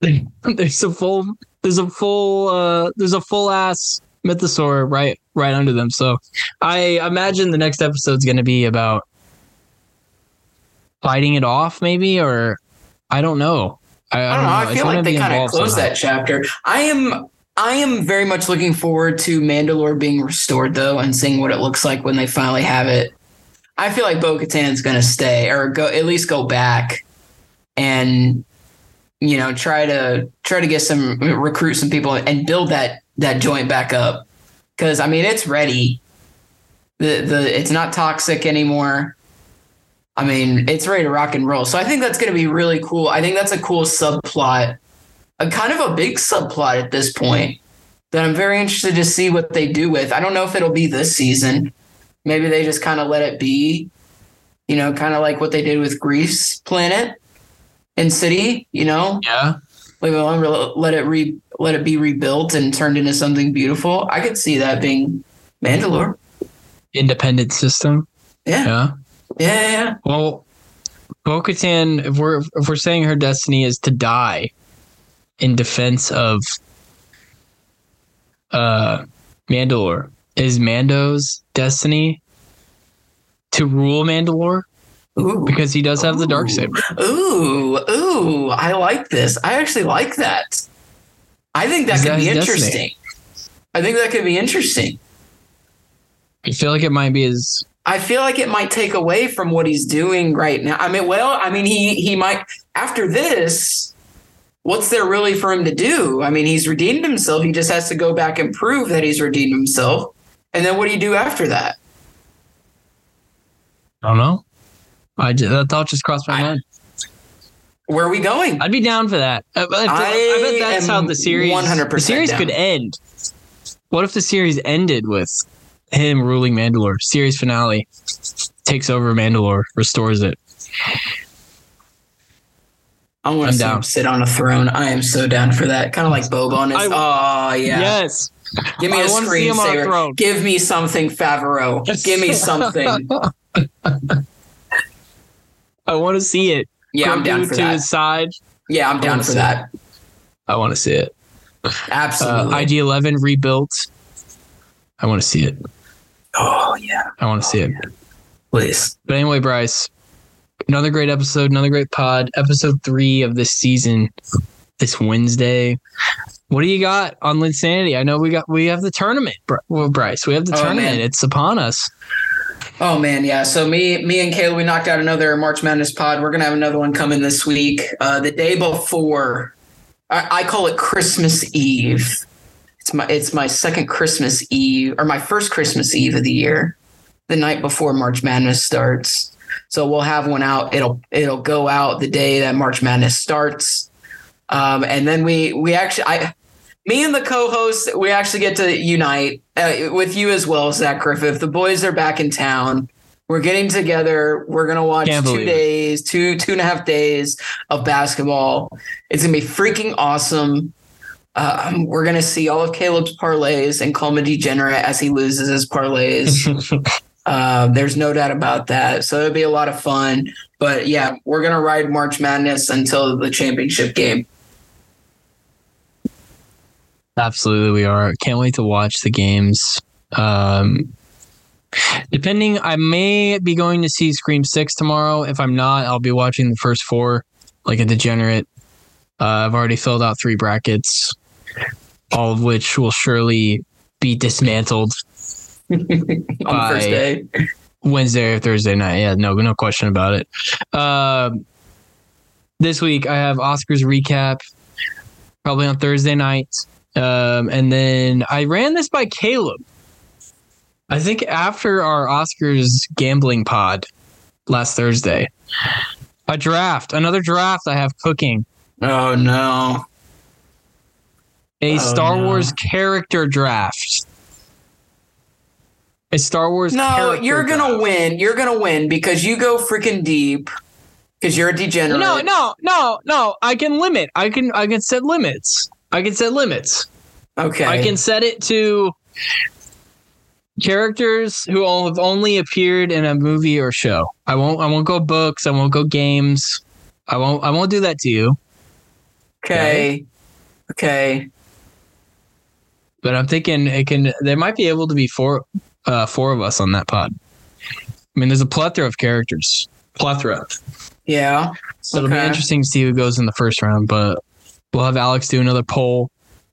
there's 0.00 0.82
a 0.82 0.90
full 0.90 1.26
there's 1.62 1.78
a 1.78 1.88
full 1.88 2.48
uh 2.48 2.90
there's 2.96 3.12
a 3.12 3.20
full 3.20 3.50
ass 3.50 4.00
mythosaur 4.26 4.90
right 4.90 5.20
right 5.34 5.54
under 5.54 5.72
them. 5.72 5.90
So 5.90 6.18
I 6.60 7.00
imagine 7.06 7.50
the 7.50 7.58
next 7.58 7.82
episode's 7.82 8.24
gonna 8.24 8.42
be 8.42 8.64
about 8.64 9.06
fighting 11.02 11.34
it 11.34 11.44
off, 11.44 11.80
maybe, 11.82 12.20
or 12.20 12.58
I 13.10 13.20
don't 13.20 13.38
know. 13.38 13.78
I, 14.12 14.24
I 14.24 14.36
don't 14.36 14.44
know. 14.44 14.50
I 14.50 14.74
feel 14.74 14.86
like 14.86 15.04
they 15.04 15.16
kind 15.16 15.34
of 15.34 15.50
closed 15.50 15.74
somehow. 15.74 15.88
that 15.88 15.96
chapter. 15.96 16.44
I 16.64 16.82
am. 16.82 17.26
I 17.56 17.72
am 17.72 18.06
very 18.06 18.24
much 18.24 18.48
looking 18.48 18.72
forward 18.72 19.18
to 19.18 19.40
Mandalore 19.40 19.98
being 19.98 20.20
restored, 20.20 20.74
though, 20.74 21.00
and 21.00 21.14
seeing 21.14 21.40
what 21.40 21.50
it 21.50 21.56
looks 21.56 21.84
like 21.84 22.04
when 22.04 22.14
they 22.14 22.26
finally 22.26 22.62
have 22.62 22.86
it. 22.86 23.12
I 23.78 23.90
feel 23.90 24.04
like 24.04 24.20
Bo 24.20 24.38
Katan's 24.38 24.82
going 24.82 24.96
to 24.96 25.02
stay, 25.02 25.50
or 25.50 25.68
go 25.68 25.86
at 25.86 26.04
least 26.04 26.28
go 26.28 26.44
back, 26.44 27.06
and 27.76 28.44
you 29.20 29.38
know 29.38 29.54
try 29.54 29.86
to 29.86 30.30
try 30.42 30.60
to 30.60 30.66
get 30.66 30.80
some 30.80 31.18
recruit 31.20 31.74
some 31.74 31.88
people 31.88 32.14
and 32.14 32.46
build 32.46 32.70
that 32.70 33.02
that 33.18 33.40
joint 33.40 33.68
back 33.68 33.92
up. 33.92 34.26
Because 34.76 35.00
I 35.00 35.06
mean, 35.06 35.24
it's 35.24 35.46
ready. 35.46 36.00
The 36.98 37.20
the 37.20 37.58
it's 37.58 37.70
not 37.70 37.92
toxic 37.92 38.44
anymore. 38.44 39.16
I 40.16 40.24
mean, 40.24 40.68
it's 40.68 40.88
ready 40.88 41.04
to 41.04 41.10
rock 41.10 41.36
and 41.36 41.46
roll. 41.46 41.64
So 41.64 41.78
I 41.78 41.84
think 41.84 42.02
that's 42.02 42.18
going 42.18 42.32
to 42.32 42.36
be 42.36 42.48
really 42.48 42.80
cool. 42.80 43.06
I 43.06 43.20
think 43.20 43.36
that's 43.36 43.52
a 43.52 43.58
cool 43.58 43.84
subplot, 43.84 44.76
a 45.38 45.48
kind 45.48 45.72
of 45.72 45.78
a 45.78 45.94
big 45.94 46.16
subplot 46.16 46.82
at 46.82 46.90
this 46.90 47.12
point 47.12 47.60
that 48.10 48.24
I'm 48.24 48.34
very 48.34 48.60
interested 48.60 48.96
to 48.96 49.04
see 49.04 49.30
what 49.30 49.52
they 49.52 49.70
do 49.70 49.88
with. 49.88 50.12
I 50.12 50.18
don't 50.18 50.34
know 50.34 50.42
if 50.42 50.56
it'll 50.56 50.72
be 50.72 50.88
this 50.88 51.14
season. 51.14 51.72
Maybe 52.28 52.48
they 52.48 52.64
just 52.64 52.82
kind 52.82 53.00
of 53.00 53.08
let 53.08 53.22
it 53.22 53.40
be, 53.40 53.88
you 54.68 54.76
know, 54.76 54.92
kind 54.92 55.14
of 55.14 55.22
like 55.22 55.40
what 55.40 55.50
they 55.50 55.62
did 55.62 55.78
with 55.80 55.98
Greece 55.98 56.60
Planet 56.60 57.20
and 57.96 58.12
City, 58.12 58.68
you 58.70 58.84
know, 58.84 59.18
Yeah. 59.24 59.54
leave 60.00 60.12
it 60.12 60.18
alone, 60.18 60.72
let 60.76 60.94
it 60.94 61.02
re 61.02 61.36
let 61.58 61.74
it 61.74 61.82
be 61.84 61.96
rebuilt 61.96 62.54
and 62.54 62.72
turned 62.72 62.96
into 62.96 63.12
something 63.14 63.52
beautiful. 63.52 64.08
I 64.12 64.20
could 64.20 64.38
see 64.38 64.58
that 64.58 64.80
being 64.80 65.24
Mandalore. 65.64 66.14
Independent 66.94 67.52
system. 67.52 68.06
Yeah, 68.46 68.64
Yeah. 68.64 68.90
yeah, 69.40 69.70
yeah. 69.72 69.94
Well, 70.04 70.44
Bo 71.24 71.42
Katan, 71.42 72.04
if 72.04 72.16
we're 72.18 72.40
if 72.54 72.68
we're 72.68 72.76
saying 72.76 73.04
her 73.04 73.16
destiny 73.16 73.64
is 73.64 73.78
to 73.80 73.90
die 73.90 74.50
in 75.40 75.56
defense 75.56 76.10
of 76.12 76.40
uh 78.52 79.04
Mandalore, 79.50 80.10
is 80.36 80.58
Mando's 80.60 81.42
destiny 81.58 82.22
to 83.50 83.66
rule 83.66 84.04
Mandalore? 84.04 84.62
Ooh. 85.18 85.44
Because 85.44 85.72
he 85.72 85.82
does 85.82 86.00
have 86.02 86.18
the 86.18 86.26
dark 86.26 86.48
saber. 86.48 86.78
Ooh, 87.00 87.78
ooh, 87.90 88.50
I 88.50 88.72
like 88.72 89.08
this. 89.08 89.36
I 89.42 89.54
actually 89.54 89.84
like 89.84 90.14
that. 90.16 90.68
I 91.56 91.66
think 91.66 91.88
that 91.88 92.04
could 92.04 92.16
be 92.16 92.28
interesting. 92.28 92.94
destiny? 92.94 92.96
I 93.74 93.82
think 93.82 93.96
that 93.96 94.12
could 94.12 94.24
be 94.24 94.38
interesting. 94.38 95.00
I 96.44 96.52
feel 96.52 96.70
like 96.70 96.84
it 96.84 96.92
might 96.92 97.12
be 97.12 97.24
his 97.24 97.64
I 97.84 97.98
feel 97.98 98.20
like 98.20 98.38
it 98.38 98.50
might 98.50 98.70
take 98.70 98.94
away 98.94 99.28
from 99.28 99.50
what 99.50 99.66
he's 99.66 99.86
doing 99.86 100.34
right 100.34 100.62
now. 100.62 100.76
I 100.76 100.88
mean, 100.88 101.06
well, 101.06 101.40
I 101.42 101.50
mean, 101.50 101.64
he 101.64 101.94
he 101.94 102.14
might 102.14 102.44
after 102.74 103.08
this. 103.08 103.94
What's 104.62 104.90
there 104.90 105.06
really 105.06 105.32
for 105.32 105.50
him 105.52 105.64
to 105.64 105.74
do? 105.74 106.22
I 106.22 106.28
mean, 106.28 106.44
he's 106.44 106.68
redeemed 106.68 107.02
himself. 107.02 107.42
He 107.42 107.50
just 107.50 107.70
has 107.70 107.88
to 107.88 107.94
go 107.94 108.12
back 108.12 108.38
and 108.38 108.52
prove 108.52 108.90
that 108.90 109.02
he's 109.02 109.20
redeemed 109.20 109.54
himself. 109.54 110.14
And 110.54 110.64
then 110.64 110.76
what 110.76 110.86
do 110.86 110.94
you 110.94 111.00
do 111.00 111.14
after 111.14 111.46
that? 111.48 111.76
I 114.02 114.08
don't 114.08 114.16
know. 114.18 114.44
I 115.16 115.32
just, 115.32 115.50
that 115.50 115.68
thought 115.68 115.88
just 115.88 116.04
crossed 116.04 116.28
my 116.28 116.34
I- 116.34 116.42
mind. 116.42 116.60
Where 117.86 118.04
are 118.04 118.10
we 118.10 118.20
going? 118.20 118.60
I'd 118.60 118.70
be 118.70 118.80
down 118.80 119.08
for 119.08 119.16
that. 119.16 119.46
I, 119.56 119.62
I, 119.62 119.64
I 119.64 120.40
bet 120.42 120.60
that's 120.60 120.86
how 120.86 121.00
the 121.00 121.14
series 121.14 121.50
100% 121.50 121.90
the 121.90 122.00
series 122.00 122.28
down. 122.28 122.38
could 122.38 122.50
end. 122.50 122.98
What 123.88 124.04
if 124.04 124.12
the 124.12 124.20
series 124.20 124.60
ended 124.66 125.08
with 125.08 125.30
him 125.90 126.20
ruling 126.22 126.54
Mandalore? 126.54 126.96
Series 127.00 127.38
finale 127.38 127.88
takes 128.64 128.90
over 128.90 129.14
Mandalore, 129.14 129.62
restores 129.74 130.20
it. 130.20 130.38
I 133.24 133.30
want 133.34 133.52
to 133.52 133.56
see 133.56 133.64
down. 133.64 133.76
him 133.76 133.82
sit 133.82 134.04
on 134.06 134.20
a 134.20 134.26
throne. 134.26 134.68
I 134.68 134.90
am 134.90 135.02
so 135.02 135.26
down 135.26 135.52
for 135.52 135.66
that. 135.66 135.94
Kind 135.94 136.06
of 136.06 136.10
like 136.10 136.24
Boba 136.24 136.58
on 136.58 136.70
his. 136.70 136.78
I- 136.78 137.50
oh 137.52 137.54
yeah. 137.54 137.80
Yes. 137.80 138.30
Give 138.80 138.90
me 138.90 138.98
I 138.98 139.02
a 139.04 139.10
wanna 139.10 139.26
see 139.30 139.48
him 139.48 139.58
on 139.58 139.66
a 139.66 139.70
screensaver. 139.70 139.84
throne. 139.84 140.12
Give 140.14 140.42
me 140.42 140.58
something, 140.58 141.10
Favreau. 141.10 141.84
Give 142.04 142.20
me 142.20 142.32
something. 142.32 143.08
I 145.86 145.94
want 145.94 146.16
to 146.16 146.20
see 146.20 146.52
it. 146.52 146.68
Yeah, 146.92 147.12
I'm 147.12 147.22
down 147.22 147.40
Grogu 147.42 147.48
for 147.48 147.54
to 147.54 147.60
that. 147.62 147.72
his 147.72 147.88
side. 147.88 148.28
Yeah, 148.68 148.90
I'm 148.90 149.00
down 149.00 149.18
for 149.18 149.24
see 149.24 149.34
that. 149.34 149.70
I 150.46 150.56
want 150.56 150.70
to 150.72 150.76
see 150.76 150.92
it. 150.92 151.14
Uh, 151.64 151.72
Absolutely. 151.90 152.62
IG 152.62 152.72
Eleven 152.72 153.16
rebuilt. 153.20 153.70
I 154.98 155.06
want 155.06 155.20
to 155.22 155.26
see 155.28 155.44
it. 155.44 155.56
oh 156.34 156.74
yeah, 156.76 157.02
I 157.20 157.26
want 157.26 157.42
to 157.42 157.48
see 157.48 157.60
it. 157.60 157.72
please. 158.50 158.98
But 159.06 159.14
anyway, 159.14 159.40
Bryce, 159.40 159.88
another 160.68 160.90
great 160.90 161.08
episode, 161.08 161.50
another 161.50 161.68
great 161.70 161.90
pod. 161.90 162.30
Episode 162.36 162.82
three 162.82 163.22
of 163.22 163.34
this 163.34 163.50
season, 163.50 164.08
this 164.78 165.00
Wednesday. 165.00 165.78
What 166.48 166.62
do 166.62 166.68
you 166.68 166.80
got 166.80 167.16
on 167.20 167.38
Linsanity? 167.38 167.98
I 167.98 168.02
know 168.02 168.18
we 168.18 168.30
got 168.30 168.48
we 168.48 168.66
have 168.66 168.80
the 168.80 168.90
tournament, 168.90 169.36
well, 169.68 169.90
Bryce. 169.90 170.26
We 170.26 170.34
have 170.34 170.46
the 170.46 170.54
Oh, 170.54 170.62
tournament. 170.62 170.86
man. 170.86 171.00
It's 171.00 171.22
upon 171.22 171.58
us. 171.58 171.90
Oh 172.80 172.98
man, 172.98 173.24
yeah. 173.24 173.42
So 173.42 173.68
me, 173.68 174.04
me 174.04 174.20
and 174.20 174.32
Kayla, 174.32 174.56
we 174.56 174.64
knocked 174.64 174.88
out 174.88 175.00
another 175.00 175.36
March 175.36 175.62
Madness 175.62 175.92
pod. 175.92 176.22
We're 176.22 176.30
gonna 176.30 176.44
have 176.44 176.52
another 176.52 176.78
one 176.78 176.92
coming 176.92 177.20
this 177.20 177.44
week. 177.44 177.82
Uh, 178.00 178.20
the 178.20 178.30
day 178.30 178.56
before, 178.56 179.54
I, 180.10 180.28
I 180.30 180.44
call 180.44 180.66
it 180.68 180.76
Christmas 180.78 181.54
Eve. 181.54 182.24
It's 182.80 182.94
my 182.94 183.06
it's 183.08 183.34
my 183.34 183.46
second 183.48 183.88
Christmas 183.88 184.46
Eve 184.50 184.94
or 184.96 185.04
my 185.04 185.18
first 185.18 185.50
Christmas 185.50 185.94
Eve 185.94 186.14
of 186.14 186.22
the 186.24 186.32
year. 186.32 186.76
The 187.26 187.36
night 187.36 187.60
before 187.60 187.92
March 187.92 188.22
Madness 188.22 188.62
starts. 188.64 189.36
So 189.68 189.86
we'll 189.86 190.00
have 190.00 190.26
one 190.28 190.42
out. 190.42 190.72
It'll 190.72 191.00
it'll 191.10 191.42
go 191.42 191.68
out 191.68 192.00
the 192.00 192.08
day 192.08 192.40
that 192.40 192.54
March 192.54 192.80
Madness 192.80 193.18
starts. 193.18 193.90
Um, 194.48 194.84
and 194.84 195.06
then 195.06 195.24
we 195.24 195.52
we 195.52 195.74
actually 195.74 196.04
I 196.06 196.34
me 196.86 197.04
and 197.04 197.14
the 197.14 197.20
co-host 197.20 197.96
we 197.96 198.10
actually 198.10 198.40
get 198.40 198.56
to 198.56 198.76
unite 198.76 199.42
uh, 199.56 199.90
with 199.92 200.16
you 200.16 200.30
as 200.30 200.46
well 200.46 200.72
zach 200.72 201.02
griffith. 201.02 201.40
The 201.40 201.48
boys 201.48 201.84
are 201.84 201.92
back 201.92 202.18
in 202.18 202.30
town. 202.30 202.88
We're 203.28 203.40
getting 203.40 203.68
together. 203.68 204.46
We're 204.48 204.66
gonna 204.66 204.84
watch 204.84 205.08
Can't 205.08 205.26
two 205.26 205.44
days 205.44 206.02
two 206.02 206.36
two 206.36 206.52
and 206.52 206.60
a 206.60 206.64
half 206.64 206.86
days 206.86 207.38
of 207.68 207.84
basketball. 207.84 208.70
It's 209.10 209.22
gonna 209.22 209.34
be 209.34 209.42
freaking 209.42 209.94
awesome. 209.98 210.72
Um, 211.34 211.84
we're 211.84 212.06
gonna 212.06 212.22
see 212.22 212.48
all 212.48 212.62
of 212.62 212.74
caleb's 212.74 213.16
parlays 213.18 213.82
and 213.82 213.94
call 213.94 214.08
him 214.08 214.18
a 214.18 214.22
degenerate 214.22 214.82
as 214.82 214.98
he 214.98 215.10
loses 215.10 215.48
his 215.48 215.68
parlays. 215.68 216.92
Uh, 217.26 217.66
there's 217.66 217.94
no 217.94 218.14
doubt 218.14 218.30
about 218.30 218.68
that. 218.68 219.04
So 219.04 219.20
it'll 219.20 219.34
be 219.34 219.42
a 219.42 219.50
lot 219.50 219.68
of 219.68 219.78
fun. 219.78 220.32
But 220.58 220.88
yeah 220.88 221.16
we're 221.26 221.42
gonna 221.42 221.60
ride 221.60 221.90
march 221.90 222.20
madness 222.20 222.70
until 222.70 223.18
the 223.18 223.28
championship 223.28 223.94
game 223.94 224.26
Absolutely, 227.18 227.72
we 227.72 227.84
are. 227.84 228.14
Can't 228.22 228.38
wait 228.38 228.54
to 228.54 228.62
watch 228.62 229.00
the 229.02 229.10
games. 229.10 229.80
Um, 230.12 230.94
depending, 232.10 232.60
I 232.60 232.76
may 232.76 233.38
be 233.38 233.54
going 233.54 233.82
to 233.82 233.88
see 233.88 234.12
Scream 234.12 234.44
Six 234.44 234.74
tomorrow. 234.74 235.24
If 235.24 235.40
I'm 235.40 235.56
not, 235.56 235.86
I'll 235.86 235.98
be 235.98 236.12
watching 236.12 236.50
the 236.50 236.56
first 236.56 236.84
four, 236.84 237.24
like 237.64 237.80
a 237.80 237.84
degenerate. 237.84 238.46
Uh, 239.20 239.24
I've 239.24 239.54
already 239.54 239.76
filled 239.76 240.02
out 240.02 240.16
three 240.20 240.36
brackets, 240.36 241.12
all 242.12 242.32
of 242.32 242.42
which 242.42 242.78
will 242.78 242.92
surely 242.92 243.64
be 244.00 244.14
dismantled 244.14 244.92
on 245.70 245.86
first 246.70 246.86
day 246.86 247.24
Wednesday 247.82 248.34
or 248.34 248.38
Thursday 248.38 248.76
night. 248.76 248.98
Yeah, 248.98 249.14
no, 249.16 249.34
no 249.34 249.54
question 249.54 249.88
about 249.88 250.14
it. 250.14 250.28
Um, 250.72 251.44
this 252.60 252.80
week 252.80 253.06
I 253.06 253.16
have 253.16 253.38
Oscars 253.38 253.82
recap. 253.82 254.40
probably 255.42 255.66
on 255.66 255.78
Thursday 255.78 256.14
night. 256.14 256.48
Um, 256.98 257.48
and 257.50 257.72
then 257.72 258.24
I 258.28 258.44
ran 258.44 258.74
this 258.74 258.88
by 258.88 259.06
Caleb. 259.06 259.60
I 260.88 260.98
think 260.98 261.22
after 261.24 261.82
our 261.82 262.06
Oscars 262.06 262.68
gambling 262.96 263.44
pod 263.44 263.86
last 264.48 264.74
Thursday, 264.76 265.28
a 266.26 266.36
draft, 266.36 266.92
another 266.92 267.20
draft 267.20 267.62
I 267.68 267.74
have 267.76 267.96
cooking. 267.98 268.44
Oh 268.82 269.14
no. 269.14 269.84
A 271.60 271.74
Oh, 271.74 271.78
Star 271.78 272.16
no. 272.16 272.24
Wars 272.26 272.52
character 272.52 273.26
draft. 273.26 274.06
A 276.12 276.18
Star 276.18 276.50
Wars. 276.50 276.72
No, 276.72 276.82
character 276.96 277.24
you're 277.24 277.44
gonna 277.44 277.78
win. 277.78 278.18
You're 278.18 278.34
gonna 278.34 278.58
win 278.58 278.88
because 278.88 279.24
you 279.24 279.36
go 279.36 279.58
freaking 279.58 280.02
deep. 280.02 280.48
Because 281.20 281.36
you're 281.36 281.48
a 281.48 281.56
degenerate. 281.56 281.98
No, 282.00 282.20
no, 282.20 282.54
no, 282.62 282.98
no. 283.04 283.34
I 283.42 283.56
can 283.56 283.78
limit. 283.80 284.08
I 284.14 284.30
can. 284.30 284.52
I 284.52 284.68
can 284.68 284.80
set 284.80 285.02
limits. 285.02 285.68
I 285.92 286.02
can 286.02 286.14
set 286.14 286.32
limits. 286.32 286.86
Okay. 287.38 287.64
I 287.64 287.82
can 287.82 287.96
set 287.96 288.22
it 288.22 288.42
to 288.42 288.92
characters 290.60 291.44
who 291.44 291.64
all 291.64 291.86
have 291.86 291.98
only 291.98 292.36
appeared 292.36 292.90
in 292.90 293.04
a 293.04 293.14
movie 293.14 293.60
or 293.60 293.72
show. 293.72 294.08
I 294.26 294.34
won't. 294.34 294.60
I 294.60 294.66
won't 294.66 294.86
go 294.86 295.00
books. 295.00 295.46
I 295.46 295.50
won't 295.50 295.72
go 295.72 295.84
games. 295.84 296.60
I 297.06 297.16
won't. 297.16 297.42
I 297.44 297.50
won't 297.50 297.70
do 297.70 297.80
that 297.80 297.98
to 298.00 298.08
you. 298.08 298.36
Okay. 299.44 300.04
Okay. 300.72 301.30
But 303.02 303.14
I'm 303.14 303.26
thinking 303.26 303.66
it 303.66 303.86
can. 303.86 304.12
There 304.20 304.36
might 304.36 304.56
be 304.56 304.68
able 304.68 304.88
to 304.88 304.94
be 304.94 305.06
four, 305.06 305.44
uh, 305.86 306.06
four 306.06 306.32
of 306.32 306.40
us 306.40 306.60
on 306.60 306.72
that 306.72 306.88
pod. 306.88 307.14
I 307.70 308.20
mean, 308.20 308.28
there's 308.28 308.40
a 308.40 308.46
plethora 308.46 308.86
of 308.86 308.98
characters. 308.98 309.68
Plethora. 309.94 310.44
Yeah. 311.06 311.52
So 311.80 311.98
it'll 311.98 312.10
be 312.10 312.16
interesting 312.16 312.62
to 312.62 312.66
see 312.66 312.82
who 312.82 312.92
goes 312.92 313.18
in 313.18 313.26
the 313.26 313.32
first 313.32 313.62
round. 313.62 313.88
But 313.88 314.18
we'll 314.72 314.84
have 314.84 314.96
Alex 314.96 315.28
do 315.28 315.40
another 315.40 315.62
poll, 315.62 316.10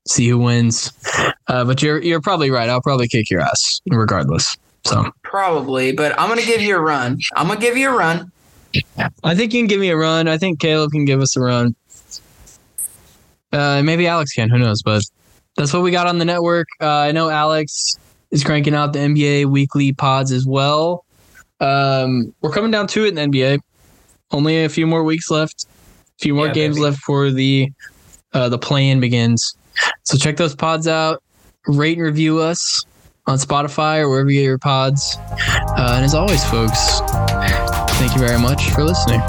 see 0.07 0.27
who 0.29 0.37
wins. 0.39 0.91
Uh, 1.47 1.63
but 1.65 1.81
you're 1.81 2.01
you're 2.01 2.21
probably 2.21 2.49
right. 2.51 2.69
I'll 2.69 2.81
probably 2.81 3.07
kick 3.07 3.29
your 3.29 3.41
ass 3.41 3.81
regardless. 3.89 4.55
So 4.85 5.09
Probably, 5.23 5.91
but 5.93 6.17
I'm 6.19 6.29
gonna 6.29 6.41
give 6.45 6.61
you 6.61 6.75
a 6.75 6.79
run. 6.79 7.19
I'm 7.35 7.47
gonna 7.47 7.59
give 7.59 7.75
you 7.77 7.89
a 7.89 7.95
run. 7.97 8.31
I 9.23 9.35
think 9.35 9.53
you 9.53 9.61
can 9.61 9.67
give 9.67 9.79
me 9.79 9.89
a 9.89 9.97
run. 9.97 10.27
I 10.27 10.37
think 10.37 10.59
Caleb 10.59 10.91
can 10.91 11.05
give 11.05 11.21
us 11.21 11.35
a 11.35 11.41
run. 11.41 11.75
Uh, 13.51 13.81
maybe 13.83 14.07
Alex 14.07 14.33
can. 14.33 14.49
Who 14.49 14.57
knows? 14.57 14.81
But 14.81 15.03
that's 15.55 15.71
what 15.73 15.81
we 15.81 15.91
got 15.91 16.07
on 16.07 16.17
the 16.19 16.25
network. 16.25 16.67
Uh, 16.81 16.89
I 16.89 17.11
know 17.11 17.29
Alex 17.29 17.97
is 18.31 18.43
cranking 18.43 18.75
out 18.75 18.93
the 18.93 18.99
NBA 18.99 19.45
weekly 19.45 19.93
pods 19.93 20.31
as 20.31 20.45
well. 20.45 21.05
Um, 21.61 22.33
we're 22.41 22.51
coming 22.51 22.71
down 22.71 22.87
to 22.87 23.05
it 23.05 23.09
in 23.09 23.15
the 23.15 23.21
NBA. 23.39 23.59
Only 24.31 24.65
a 24.65 24.69
few 24.69 24.85
more 24.85 25.03
weeks 25.03 25.31
left. 25.31 25.65
A 26.19 26.23
few 26.23 26.33
more 26.33 26.47
Yeah, 26.47 26.53
games 26.53 26.75
baby. 26.75 26.83
left 26.83 26.97
for 26.99 27.31
the 27.31 27.69
uh, 28.35 28.49
the 28.49 28.59
play-in 28.59 28.99
begins. 28.99 29.55
So 30.03 30.17
check 30.17 30.37
those 30.37 30.55
pods 30.55 30.87
out. 30.87 31.23
Rate 31.67 31.97
and 31.97 32.05
review 32.05 32.39
us 32.39 32.83
on 33.25 33.39
Spotify 33.39 33.99
or 33.99 34.09
wherever 34.09 34.29
you 34.29 34.41
get 34.41 34.45
your 34.45 34.59
pods. 34.59 35.17
Uh, 35.19 35.93
and 35.95 36.05
as 36.05 36.13
always, 36.13 36.43
folks, 36.45 36.99
thank 37.97 38.13
you 38.13 38.19
very 38.19 38.39
much 38.39 38.69
for 38.71 38.83
listening. 38.83 39.21